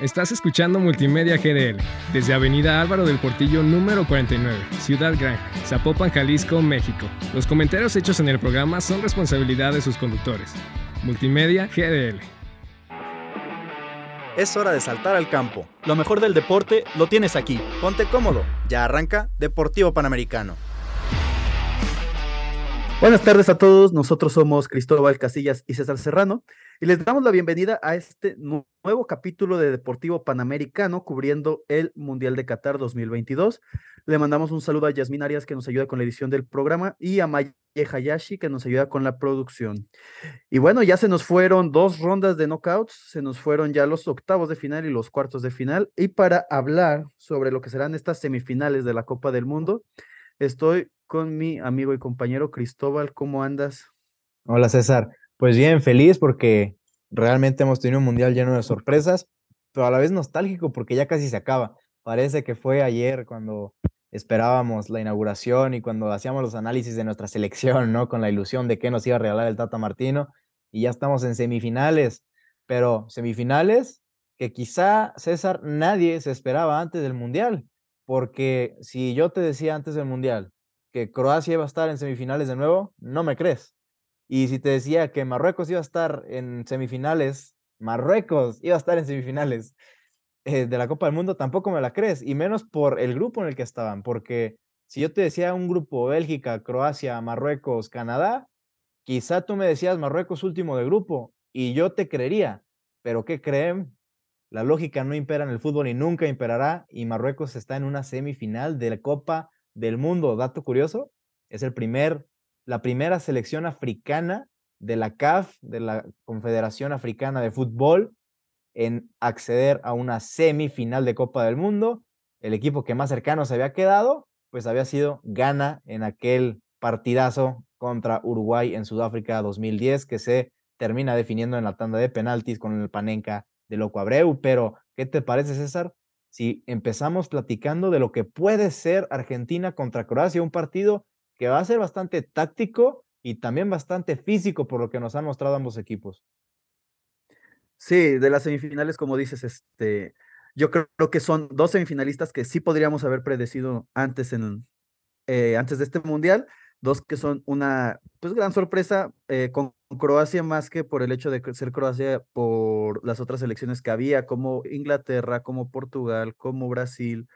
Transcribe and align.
Estás 0.00 0.30
escuchando 0.30 0.78
Multimedia 0.78 1.38
GDL 1.38 1.82
desde 2.12 2.32
Avenida 2.32 2.80
Álvaro 2.80 3.04
del 3.04 3.18
Portillo 3.18 3.64
número 3.64 4.06
49, 4.06 4.56
Ciudad 4.78 5.12
Gran, 5.18 5.36
Zapopan, 5.66 6.10
Jalisco, 6.10 6.62
México. 6.62 7.06
Los 7.34 7.48
comentarios 7.48 7.96
hechos 7.96 8.20
en 8.20 8.28
el 8.28 8.38
programa 8.38 8.80
son 8.80 9.02
responsabilidad 9.02 9.72
de 9.72 9.80
sus 9.80 9.96
conductores. 9.96 10.54
Multimedia 11.02 11.66
GDL. 11.66 12.20
Es 14.36 14.56
hora 14.56 14.70
de 14.70 14.80
saltar 14.80 15.16
al 15.16 15.28
campo. 15.28 15.66
Lo 15.84 15.96
mejor 15.96 16.20
del 16.20 16.32
deporte 16.32 16.84
lo 16.96 17.08
tienes 17.08 17.34
aquí. 17.34 17.60
Ponte 17.80 18.04
cómodo. 18.04 18.44
Ya 18.68 18.84
arranca 18.84 19.30
Deportivo 19.40 19.92
Panamericano. 19.92 20.54
Buenas 23.00 23.22
tardes 23.22 23.48
a 23.48 23.58
todos, 23.58 23.92
nosotros 23.92 24.32
somos 24.32 24.68
Cristóbal 24.68 25.18
Casillas 25.18 25.64
y 25.66 25.74
César 25.74 25.98
Serrano 25.98 26.44
y 26.80 26.86
les 26.86 27.04
damos 27.04 27.24
la 27.24 27.32
bienvenida 27.32 27.80
a 27.82 27.96
este 27.96 28.36
nuevo 28.36 29.06
capítulo 29.08 29.58
de 29.58 29.72
Deportivo 29.72 30.22
Panamericano 30.22 31.02
cubriendo 31.02 31.64
el 31.66 31.90
Mundial 31.96 32.36
de 32.36 32.46
Qatar 32.46 32.78
2022. 32.78 33.60
Le 34.06 34.18
mandamos 34.18 34.52
un 34.52 34.60
saludo 34.60 34.86
a 34.86 34.92
Yasmin 34.92 35.24
Arias 35.24 35.44
que 35.44 35.56
nos 35.56 35.66
ayuda 35.66 35.86
con 35.86 35.98
la 35.98 36.04
edición 36.04 36.30
del 36.30 36.46
programa 36.46 36.94
y 37.00 37.18
a 37.18 37.26
Maye 37.26 37.52
Hayashi 37.74 38.38
que 38.38 38.48
nos 38.48 38.64
ayuda 38.64 38.88
con 38.88 39.02
la 39.02 39.18
producción. 39.18 39.88
Y 40.50 40.58
bueno, 40.58 40.84
ya 40.84 40.96
se 40.96 41.08
nos 41.08 41.24
fueron 41.24 41.72
dos 41.72 41.98
rondas 41.98 42.36
de 42.36 42.46
knockouts, 42.46 42.92
se 43.10 43.22
nos 43.22 43.40
fueron 43.40 43.72
ya 43.72 43.84
los 43.86 44.06
octavos 44.06 44.48
de 44.48 44.54
final 44.54 44.86
y 44.86 44.90
los 44.90 45.10
cuartos 45.10 45.42
de 45.42 45.50
final 45.50 45.90
y 45.96 46.08
para 46.08 46.46
hablar 46.48 47.06
sobre 47.16 47.50
lo 47.50 47.60
que 47.60 47.70
serán 47.70 47.96
estas 47.96 48.20
semifinales 48.20 48.84
de 48.84 48.94
la 48.94 49.02
Copa 49.02 49.32
del 49.32 49.46
Mundo, 49.46 49.82
estoy 50.38 50.88
con 51.08 51.36
mi 51.36 51.58
amigo 51.58 51.92
y 51.92 51.98
compañero 51.98 52.52
Cristóbal. 52.52 53.12
¿Cómo 53.14 53.42
andas? 53.42 53.86
Hola 54.44 54.68
César. 54.68 55.08
Pues 55.38 55.56
bien, 55.56 55.80
feliz 55.82 56.18
porque 56.18 56.76
realmente 57.12 57.62
hemos 57.62 57.78
tenido 57.78 58.00
un 58.00 58.04
mundial 58.04 58.34
lleno 58.34 58.56
de 58.56 58.62
sorpresas, 58.64 59.28
pero 59.72 59.86
a 59.86 59.90
la 59.92 59.98
vez 59.98 60.10
nostálgico 60.10 60.72
porque 60.72 60.96
ya 60.96 61.06
casi 61.06 61.28
se 61.28 61.36
acaba. 61.36 61.76
Parece 62.02 62.42
que 62.42 62.56
fue 62.56 62.82
ayer 62.82 63.24
cuando 63.24 63.72
esperábamos 64.10 64.90
la 64.90 65.00
inauguración 65.00 65.74
y 65.74 65.80
cuando 65.80 66.10
hacíamos 66.10 66.42
los 66.42 66.56
análisis 66.56 66.96
de 66.96 67.04
nuestra 67.04 67.28
selección, 67.28 67.92
¿no? 67.92 68.08
Con 68.08 68.20
la 68.20 68.30
ilusión 68.30 68.66
de 68.66 68.80
que 68.80 68.90
nos 68.90 69.06
iba 69.06 69.14
a 69.14 69.20
regalar 69.20 69.46
el 69.46 69.54
Tata 69.54 69.78
Martino 69.78 70.26
y 70.72 70.82
ya 70.82 70.90
estamos 70.90 71.22
en 71.22 71.36
semifinales, 71.36 72.24
pero 72.66 73.06
semifinales 73.08 74.02
que 74.38 74.52
quizá 74.52 75.12
César 75.16 75.60
nadie 75.62 76.20
se 76.20 76.32
esperaba 76.32 76.80
antes 76.80 77.00
del 77.00 77.14
mundial, 77.14 77.64
porque 78.06 78.76
si 78.80 79.14
yo 79.14 79.30
te 79.30 79.40
decía 79.40 79.76
antes 79.76 79.94
del 79.94 80.04
mundial 80.04 80.50
que 80.92 81.12
Croacia 81.12 81.54
iba 81.54 81.62
a 81.62 81.68
estar 81.68 81.88
en 81.90 81.98
semifinales 81.98 82.48
de 82.48 82.56
nuevo, 82.56 82.92
no 82.98 83.22
me 83.22 83.36
crees. 83.36 83.77
Y 84.28 84.48
si 84.48 84.58
te 84.58 84.68
decía 84.68 85.10
que 85.10 85.24
Marruecos 85.24 85.70
iba 85.70 85.78
a 85.78 85.82
estar 85.82 86.24
en 86.28 86.66
semifinales, 86.66 87.56
Marruecos 87.78 88.58
iba 88.62 88.74
a 88.74 88.78
estar 88.78 88.98
en 88.98 89.06
semifinales 89.06 89.74
eh, 90.44 90.66
de 90.66 90.78
la 90.78 90.86
Copa 90.86 91.06
del 91.06 91.14
Mundo, 91.14 91.36
tampoco 91.36 91.70
me 91.70 91.80
la 91.80 91.92
crees, 91.92 92.22
y 92.22 92.34
menos 92.34 92.64
por 92.64 93.00
el 93.00 93.14
grupo 93.14 93.42
en 93.42 93.48
el 93.48 93.56
que 93.56 93.62
estaban, 93.62 94.02
porque 94.02 94.56
si 94.86 95.00
yo 95.00 95.12
te 95.12 95.20
decía 95.20 95.54
un 95.54 95.68
grupo 95.68 96.06
Bélgica, 96.06 96.62
Croacia, 96.62 97.20
Marruecos, 97.20 97.88
Canadá, 97.88 98.48
quizá 99.04 99.42
tú 99.42 99.56
me 99.56 99.66
decías 99.66 99.98
Marruecos 99.98 100.42
último 100.42 100.76
de 100.76 100.84
grupo 100.84 101.32
y 101.52 101.74
yo 101.74 101.92
te 101.92 102.08
creería, 102.08 102.62
pero 103.02 103.24
¿qué 103.24 103.40
creen? 103.40 103.96
La 104.50 104.62
lógica 104.62 105.04
no 105.04 105.14
impera 105.14 105.44
en 105.44 105.50
el 105.50 105.60
fútbol 105.60 105.88
y 105.88 105.94
nunca 105.94 106.26
imperará 106.26 106.86
y 106.88 107.04
Marruecos 107.04 107.54
está 107.56 107.76
en 107.76 107.84
una 107.84 108.02
semifinal 108.02 108.78
de 108.78 108.90
la 108.90 108.98
Copa 108.98 109.50
del 109.74 109.98
mundo. 109.98 110.36
Dato 110.36 110.62
curioso, 110.62 111.12
es 111.50 111.62
el 111.62 111.74
primer, 111.74 112.26
la 112.68 112.82
primera 112.82 113.18
selección 113.18 113.64
africana 113.64 114.46
de 114.78 114.96
la 114.96 115.16
CAF, 115.16 115.56
de 115.62 115.80
la 115.80 116.04
Confederación 116.26 116.92
Africana 116.92 117.40
de 117.40 117.50
Fútbol, 117.50 118.14
en 118.74 119.10
acceder 119.20 119.80
a 119.84 119.94
una 119.94 120.20
semifinal 120.20 121.06
de 121.06 121.14
Copa 121.14 121.46
del 121.46 121.56
Mundo. 121.56 122.02
El 122.42 122.52
equipo 122.52 122.84
que 122.84 122.94
más 122.94 123.08
cercano 123.08 123.46
se 123.46 123.54
había 123.54 123.72
quedado, 123.72 124.28
pues 124.50 124.66
había 124.66 124.84
sido 124.84 125.22
Ghana 125.24 125.80
en 125.86 126.02
aquel 126.02 126.60
partidazo 126.78 127.64
contra 127.78 128.20
Uruguay 128.22 128.74
en 128.74 128.84
Sudáfrica 128.84 129.40
2010, 129.40 130.04
que 130.04 130.18
se 130.18 130.52
termina 130.76 131.16
definiendo 131.16 131.56
en 131.56 131.64
la 131.64 131.78
tanda 131.78 131.98
de 131.98 132.10
penaltis 132.10 132.58
con 132.58 132.78
el 132.82 132.90
Panenka 132.90 133.46
de 133.70 133.78
Loco 133.78 133.98
Abreu. 133.98 134.42
Pero, 134.42 134.74
¿qué 134.94 135.06
te 135.06 135.22
parece, 135.22 135.54
César? 135.54 135.94
si 136.30 136.62
empezamos 136.66 137.28
platicando 137.28 137.90
de 137.90 137.98
lo 137.98 138.12
que 138.12 138.24
puede 138.24 138.70
ser 138.70 139.08
Argentina 139.10 139.72
contra 139.72 140.06
Croacia, 140.06 140.42
un 140.42 140.50
partido 140.50 141.06
que 141.38 141.48
va 141.48 141.60
a 141.60 141.64
ser 141.64 141.78
bastante 141.78 142.22
táctico 142.22 143.04
y 143.22 143.36
también 143.36 143.70
bastante 143.70 144.16
físico 144.16 144.66
por 144.66 144.80
lo 144.80 144.90
que 144.90 145.00
nos 145.00 145.14
han 145.14 145.24
mostrado 145.24 145.54
ambos 145.54 145.78
equipos. 145.78 146.22
Sí, 147.76 148.18
de 148.18 148.30
las 148.30 148.42
semifinales, 148.42 148.96
como 148.96 149.16
dices, 149.16 149.44
este, 149.44 150.14
yo 150.54 150.70
creo 150.70 151.10
que 151.10 151.20
son 151.20 151.48
dos 151.52 151.70
semifinalistas 151.70 152.32
que 152.32 152.44
sí 152.44 152.60
podríamos 152.60 153.04
haber 153.04 153.22
predecido 153.22 153.86
antes, 153.94 154.32
en, 154.32 154.66
eh, 155.28 155.56
antes 155.56 155.78
de 155.78 155.84
este 155.84 156.00
mundial, 156.00 156.46
dos 156.80 157.02
que 157.02 157.16
son 157.16 157.42
una 157.46 158.00
pues, 158.18 158.34
gran 158.34 158.52
sorpresa 158.52 159.12
eh, 159.28 159.50
con 159.52 159.74
Croacia 159.98 160.42
más 160.42 160.70
que 160.70 160.82
por 160.82 161.02
el 161.02 161.12
hecho 161.12 161.30
de 161.30 161.42
ser 161.54 161.70
Croacia 161.70 162.22
por 162.32 163.04
las 163.06 163.20
otras 163.20 163.42
elecciones 163.42 163.80
que 163.80 163.92
había, 163.92 164.26
como 164.26 164.62
Inglaterra, 164.68 165.42
como 165.42 165.70
Portugal, 165.70 166.34
como 166.34 166.68
Brasil. 166.68 167.28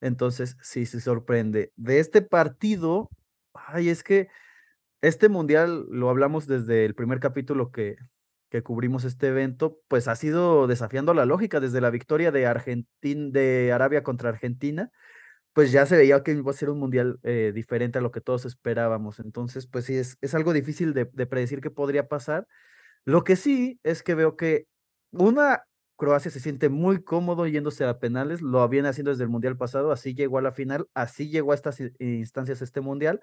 Entonces, 0.00 0.56
sí, 0.62 0.86
se 0.86 1.00
sorprende. 1.00 1.72
De 1.76 1.98
este 2.00 2.22
partido, 2.22 3.10
ay, 3.54 3.88
es 3.88 4.02
que 4.02 4.28
este 5.02 5.28
mundial, 5.28 5.86
lo 5.90 6.10
hablamos 6.10 6.46
desde 6.46 6.84
el 6.84 6.94
primer 6.94 7.20
capítulo 7.20 7.72
que, 7.72 7.96
que 8.50 8.62
cubrimos 8.62 9.04
este 9.04 9.28
evento, 9.28 9.80
pues 9.88 10.08
ha 10.08 10.16
sido 10.16 10.66
desafiando 10.66 11.14
la 11.14 11.26
lógica 11.26 11.60
desde 11.60 11.80
la 11.80 11.90
victoria 11.90 12.32
de 12.32 12.46
Argentina, 12.46 13.30
de 13.32 13.72
Arabia 13.72 14.02
contra 14.02 14.30
Argentina 14.30 14.90
pues 15.54 15.72
ya 15.72 15.86
se 15.86 15.96
veía 15.96 16.22
que 16.22 16.32
iba 16.32 16.50
a 16.50 16.54
ser 16.54 16.68
un 16.68 16.80
mundial 16.80 17.20
eh, 17.22 17.52
diferente 17.54 17.98
a 17.98 18.02
lo 18.02 18.10
que 18.10 18.20
todos 18.20 18.44
esperábamos. 18.44 19.20
Entonces, 19.20 19.66
pues 19.68 19.86
sí, 19.86 19.94
es, 19.96 20.18
es 20.20 20.34
algo 20.34 20.52
difícil 20.52 20.92
de, 20.94 21.06
predecir 21.06 21.60
qué 21.60 21.70
podría 21.70 22.08
pasar. 22.08 22.48
Lo 23.04 23.24
que 23.24 23.36
sí 23.36 23.80
es 23.84 24.02
que 24.02 24.14
veo 24.16 24.36
que 24.36 24.66
una, 25.12 25.64
Croacia 25.96 26.30
se 26.30 26.40
siente 26.40 26.68
muy 26.68 27.02
cómodo 27.02 27.46
yéndose 27.46 27.84
a 27.84 27.98
penales, 27.98 28.42
lo 28.42 28.62
habían 28.62 28.86
haciendo 28.86 29.10
desde 29.10 29.24
el 29.24 29.30
mundial 29.30 29.56
pasado, 29.56 29.92
así 29.92 30.14
llegó 30.14 30.38
a 30.38 30.42
la 30.42 30.52
final, 30.52 30.88
así 30.94 31.28
llegó 31.28 31.52
a 31.52 31.54
estas 31.54 31.80
instancias 31.98 32.62
este 32.62 32.80
mundial. 32.80 33.20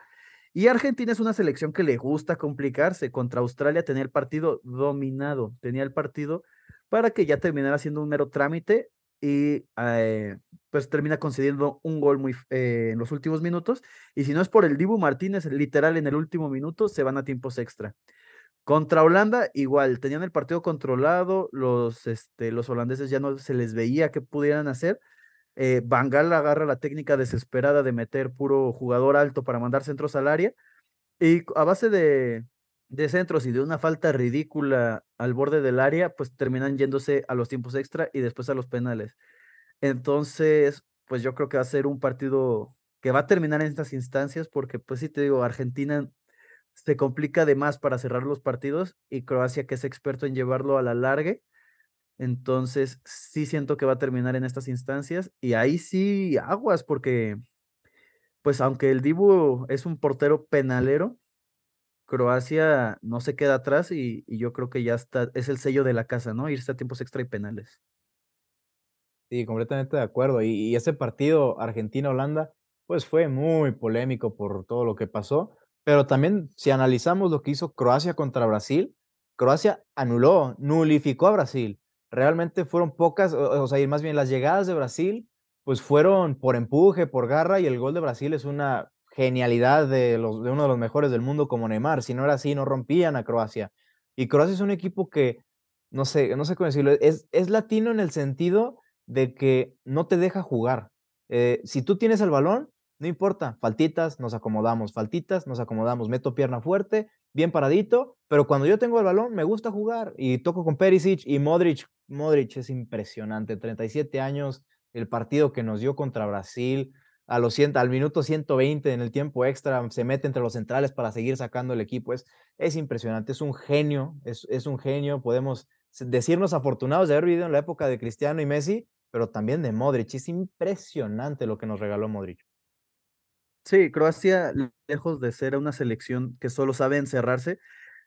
Y 0.54 0.68
Argentina 0.68 1.12
es 1.12 1.20
una 1.20 1.34
selección 1.34 1.72
que 1.72 1.84
le 1.84 1.98
gusta 1.98 2.36
complicarse. 2.36 3.12
Contra 3.12 3.40
Australia 3.40 3.84
tenía 3.84 4.04
el 4.04 4.09
partido 4.09 4.62
dominado, 4.64 5.54
tenía 5.62 5.84
el 5.84 5.94
partido 5.94 6.44
para 6.90 7.12
que 7.12 7.26
ya 7.26 7.38
terminara 7.38 7.78
siendo 7.78 8.04
un 8.04 8.09
mero 8.09 8.30
trámite 8.30 8.90
y 9.22 9.66
eh, 9.78 10.38
pues 10.70 10.90
termina 10.90 11.20
concediendo 11.20 11.80
un 11.84 12.02
gol 12.02 12.18
muy 12.18 12.34
eh, 12.50 12.90
en 12.94 13.00
los 13.00 13.12
últimos 13.14 13.42
minutos. 13.42 13.82
Y 14.14 14.26
si 14.26 14.34
no 14.34 14.42
es 14.42 14.50
por 14.50 14.66
el 14.66 14.78
Dibu 14.78 14.98
Martínez, 14.98 15.46
literal 15.46 15.96
en 15.96 16.08
el 16.08 16.16
último 16.16 16.50
minuto, 16.50 16.90
se 16.90 17.03
van 17.03 17.18
a 17.18 17.24
tiempos 17.24 17.58
extra. 17.58 17.96
Contra 18.64 19.04
Holanda, 19.04 19.50
igual, 19.54 20.00
tenían 20.00 20.24
el 20.24 20.32
partido 20.32 20.62
controlado, 20.62 21.50
los, 21.52 22.06
este, 22.06 22.52
los 22.52 22.70
holandeses 22.70 23.10
ya 23.10 23.20
no 23.20 23.38
se 23.38 23.54
les 23.54 23.74
veía 23.74 24.12
qué 24.12 24.22
pudieran 24.22 24.68
hacer. 24.68 25.00
Eh, 25.56 25.82
Bangal 25.84 26.32
agarra 26.32 26.66
la 26.66 26.78
técnica 26.78 27.18
desesperada 27.18 27.84
de 27.84 27.92
meter 27.92 28.32
puro 28.32 28.72
jugador 28.72 29.18
alto 29.18 29.44
para 29.44 29.60
mandar 29.60 29.84
centros 29.84 30.16
al 30.16 30.28
área. 30.28 30.54
Y 31.20 31.44
a 31.56 31.64
base 31.64 31.90
de, 31.90 32.46
de 32.90 33.10
centros 33.10 33.46
y 33.46 33.52
de 33.52 33.62
una 33.62 33.80
falta 33.80 34.12
ridícula 34.12 35.04
al 35.18 35.34
borde 35.34 35.62
del 35.62 35.80
área, 35.80 36.10
pues 36.10 36.36
terminan 36.36 36.78
yéndose 36.78 37.26
a 37.28 37.36
los 37.36 37.50
tiempos 37.50 37.74
extra 37.74 38.10
y 38.14 38.20
después 38.20 38.50
a 38.50 38.54
los 38.54 38.68
penales. 38.68 39.18
Entonces, 39.82 40.84
pues 41.06 41.24
yo 41.24 41.34
creo 41.36 41.50
que 41.50 41.58
va 41.58 41.64
a 41.64 41.66
ser 41.66 41.88
un 41.88 42.00
partido 42.00 42.76
que 43.02 43.12
va 43.12 43.20
a 43.20 43.28
terminar 43.28 43.62
en 43.62 43.68
estas 43.68 43.94
instancias 43.94 44.48
porque, 44.48 44.78
pues 44.78 45.00
sí 45.00 45.10
te 45.10 45.22
digo, 45.22 45.44
Argentina 45.44 46.10
se 46.74 46.98
complica 46.98 47.46
de 47.46 47.56
más 47.56 47.80
para 47.80 47.98
cerrar 47.98 48.24
los 48.24 48.40
partidos 48.40 48.98
y 49.09 49.24
Croacia 49.24 49.68
que 49.68 49.76
es 49.76 49.84
experto 49.84 50.26
en 50.26 50.36
llevarlo 50.36 50.78
a 50.78 50.82
la 50.82 50.94
largue. 50.94 51.44
Entonces, 52.18 53.02
sí 53.06 53.46
siento 53.46 53.78
que 53.78 53.85
va 53.85 53.94
a 53.94 54.00
terminar 54.00 54.35
en 54.35 54.44
estas 54.44 54.68
instancias 54.68 55.32
y 55.41 55.53
ahí 55.53 55.78
sí 55.78 56.38
aguas 56.38 56.84
porque, 56.84 57.38
pues 58.41 58.62
aunque 58.62 58.91
el 58.91 59.02
Dibu 59.02 59.66
es 59.70 59.85
un 59.85 59.97
portero 59.97 60.46
penalero, 60.46 61.18
Croacia 62.12 62.97
no 63.02 63.22
se 63.22 63.38
queda 63.38 63.56
atrás 63.56 63.90
y, 63.91 64.26
yo 64.28 64.52
creo 64.52 64.70
que 64.70 64.84
ya 64.84 64.96
está, 64.96 65.32
es 65.34 65.47
el 65.47 65.58
sello 65.58 65.85
de 65.85 65.94
la 65.94 66.06
casa, 66.08 66.34
¿no? 66.34 66.50
Irse 66.50 66.72
a 66.72 66.76
tiempos 66.76 67.00
extra 67.00 67.22
y 67.22 67.26
penales. 67.26 67.79
Sí, 69.29 69.46
completamente 69.46 69.96
de 69.96 70.03
acuerdo. 70.03 70.41
Y, 70.41 70.76
ese 70.76 70.91
partido 70.91 71.59
Argentina-Holanda, 71.62 72.52
pues 72.85 73.06
fue 73.06 73.29
muy 73.29 73.72
polémico 73.72 74.35
por 74.35 74.66
todo 74.66 74.84
lo 74.84 74.96
que 74.96 75.08
pasó. 75.08 75.56
Pero 75.84 76.06
también, 76.08 76.50
si 76.56 76.72
analizamos 76.72 77.32
lo 77.32 77.42
que 77.42 77.52
hizo 77.52 77.74
Croacia 77.74 78.14
contra 78.14 78.46
Brasil, 78.46 78.96
Croacia 79.36 79.84
anuló, 79.96 80.56
nulificó 80.60 81.28
a 81.28 81.32
Brasil. 81.32 81.80
Realmente 82.12 82.66
fueron 82.66 82.96
pocas, 82.96 83.34
o, 83.34 83.68
sea, 83.68 83.88
más 83.88 84.02
bien 84.02 84.16
las 84.16 84.30
llegadas 84.30 84.68
de 84.68 84.74
Brasil, 84.74 85.28
pues 85.64 85.82
fueron 85.82 86.36
por 86.36 86.56
empuje, 86.56 87.08
por 87.08 87.28
garra, 87.28 87.60
y 87.60 87.66
el 87.66 87.80
gol 87.80 87.94
de 87.94 88.00
Brasil 88.02 88.34
es 88.34 88.46
una 88.46 88.92
genialidad 89.14 89.88
de, 89.88 90.18
los, 90.18 90.44
de 90.44 90.52
uno 90.52 90.64
de 90.64 90.68
los 90.68 90.78
mejores 90.78 91.12
del 91.12 91.22
mundo 91.22 91.48
como 91.48 91.68
Neymar. 91.68 92.04
Si 92.04 92.14
no 92.14 92.24
era 92.24 92.34
así, 92.34 92.54
no 92.56 92.66
rompían 92.66 93.16
a 93.16 93.24
Croacia. 93.24 93.72
Y 94.16 94.28
Croacia 94.28 94.54
es 94.54 94.62
un 94.62 94.72
equipo 94.72 95.10
que 95.10 95.40
no 95.92 96.06
sé, 96.06 96.36
no 96.36 96.46
sé 96.46 96.56
cómo 96.56 96.68
decirlo, 96.68 96.92
es, 96.92 97.28
es 97.32 97.50
latino 97.50 97.92
en 97.92 98.00
el 98.00 98.12
sentido 98.12 98.80
de 99.06 99.36
que 99.36 99.76
no 99.84 100.08
te 100.08 100.18
deja 100.18 100.42
jugar. 100.42 100.90
Eh, 101.30 101.62
si 101.66 101.82
tú 101.82 101.98
tienes 101.98 102.22
el 102.22 102.30
balón, 102.30 102.70
no 103.02 103.08
importa, 103.08 103.58
faltitas, 103.59 104.20
nos 104.20 104.36
acomodamos, 104.36 104.94
faltitas, 104.94 105.48
nos 105.48 105.59
acomodamos, 105.59 106.08
meto 106.08 106.36
pierna 106.36 106.62
fuerte, 106.62 107.09
bien 107.34 107.52
paradito, 107.52 108.16
pero 108.28 108.46
cuando 108.46 108.68
yo 108.68 108.78
tengo 108.78 109.00
el 109.00 109.06
balón 109.06 109.34
me 109.34 109.44
gusta 109.44 109.72
jugar 109.72 110.14
y 110.20 110.38
toco 110.38 110.64
con 110.64 110.78
Perisic 110.78 111.24
y 111.26 111.40
Modric. 111.40 111.88
Modric 112.08 112.58
es 112.58 112.70
impresionante, 112.70 113.58
37 113.58 114.22
años, 114.22 114.64
el 114.94 115.08
partido 115.08 115.52
que 115.52 115.64
nos 115.64 115.82
dio 115.82 115.96
contra 115.96 116.28
Brasil, 116.28 116.94
a 117.26 117.40
los 117.40 117.56
100, 117.56 117.76
al 117.78 117.90
minuto 117.90 118.22
120 118.22 118.94
en 118.94 119.02
el 119.02 119.09
tiempo 119.09 119.46
extra, 119.46 119.84
se 119.90 120.04
mete 120.04 120.28
entre 120.28 120.44
los 120.44 120.54
centrales 120.54 120.92
para 120.92 121.12
seguir 121.12 121.38
sacando 121.38 121.74
el 121.74 121.82
equipo. 121.82 122.14
Es, 122.14 122.28
es 122.59 122.76
impresionante, 122.76 123.32
es 123.32 123.42
un 123.42 123.56
genio, 123.56 124.14
es, 124.26 124.46
es 124.52 124.68
un 124.68 124.78
genio. 124.78 125.24
Podemos 125.24 125.68
decirnos 126.02 126.54
afortunados 126.54 127.08
de 127.08 127.16
haber 127.16 127.26
vivido 127.26 127.47
en 127.47 127.52
la 127.52 127.59
época 127.59 127.88
de 127.88 127.97
Cristiano 127.97 128.42
y 128.42 128.46
Messi, 128.46 128.88
pero 129.09 129.30
también 129.30 129.64
de 129.64 129.72
Modric. 129.72 130.14
Es 130.14 130.28
impresionante 130.28 131.47
lo 131.47 131.58
que 131.58 131.66
nos 131.66 131.80
regaló 131.80 132.08
Modric. 132.08 132.46
Sí, 133.66 133.91
Croacia, 133.91 134.53
lejos 134.87 135.22
de 135.22 135.31
ser 135.31 135.55
una 135.55 135.72
selección 135.72 136.37
que 136.40 136.49
solo 136.49 136.73
sabe 136.73 136.97
encerrarse, 136.97 137.59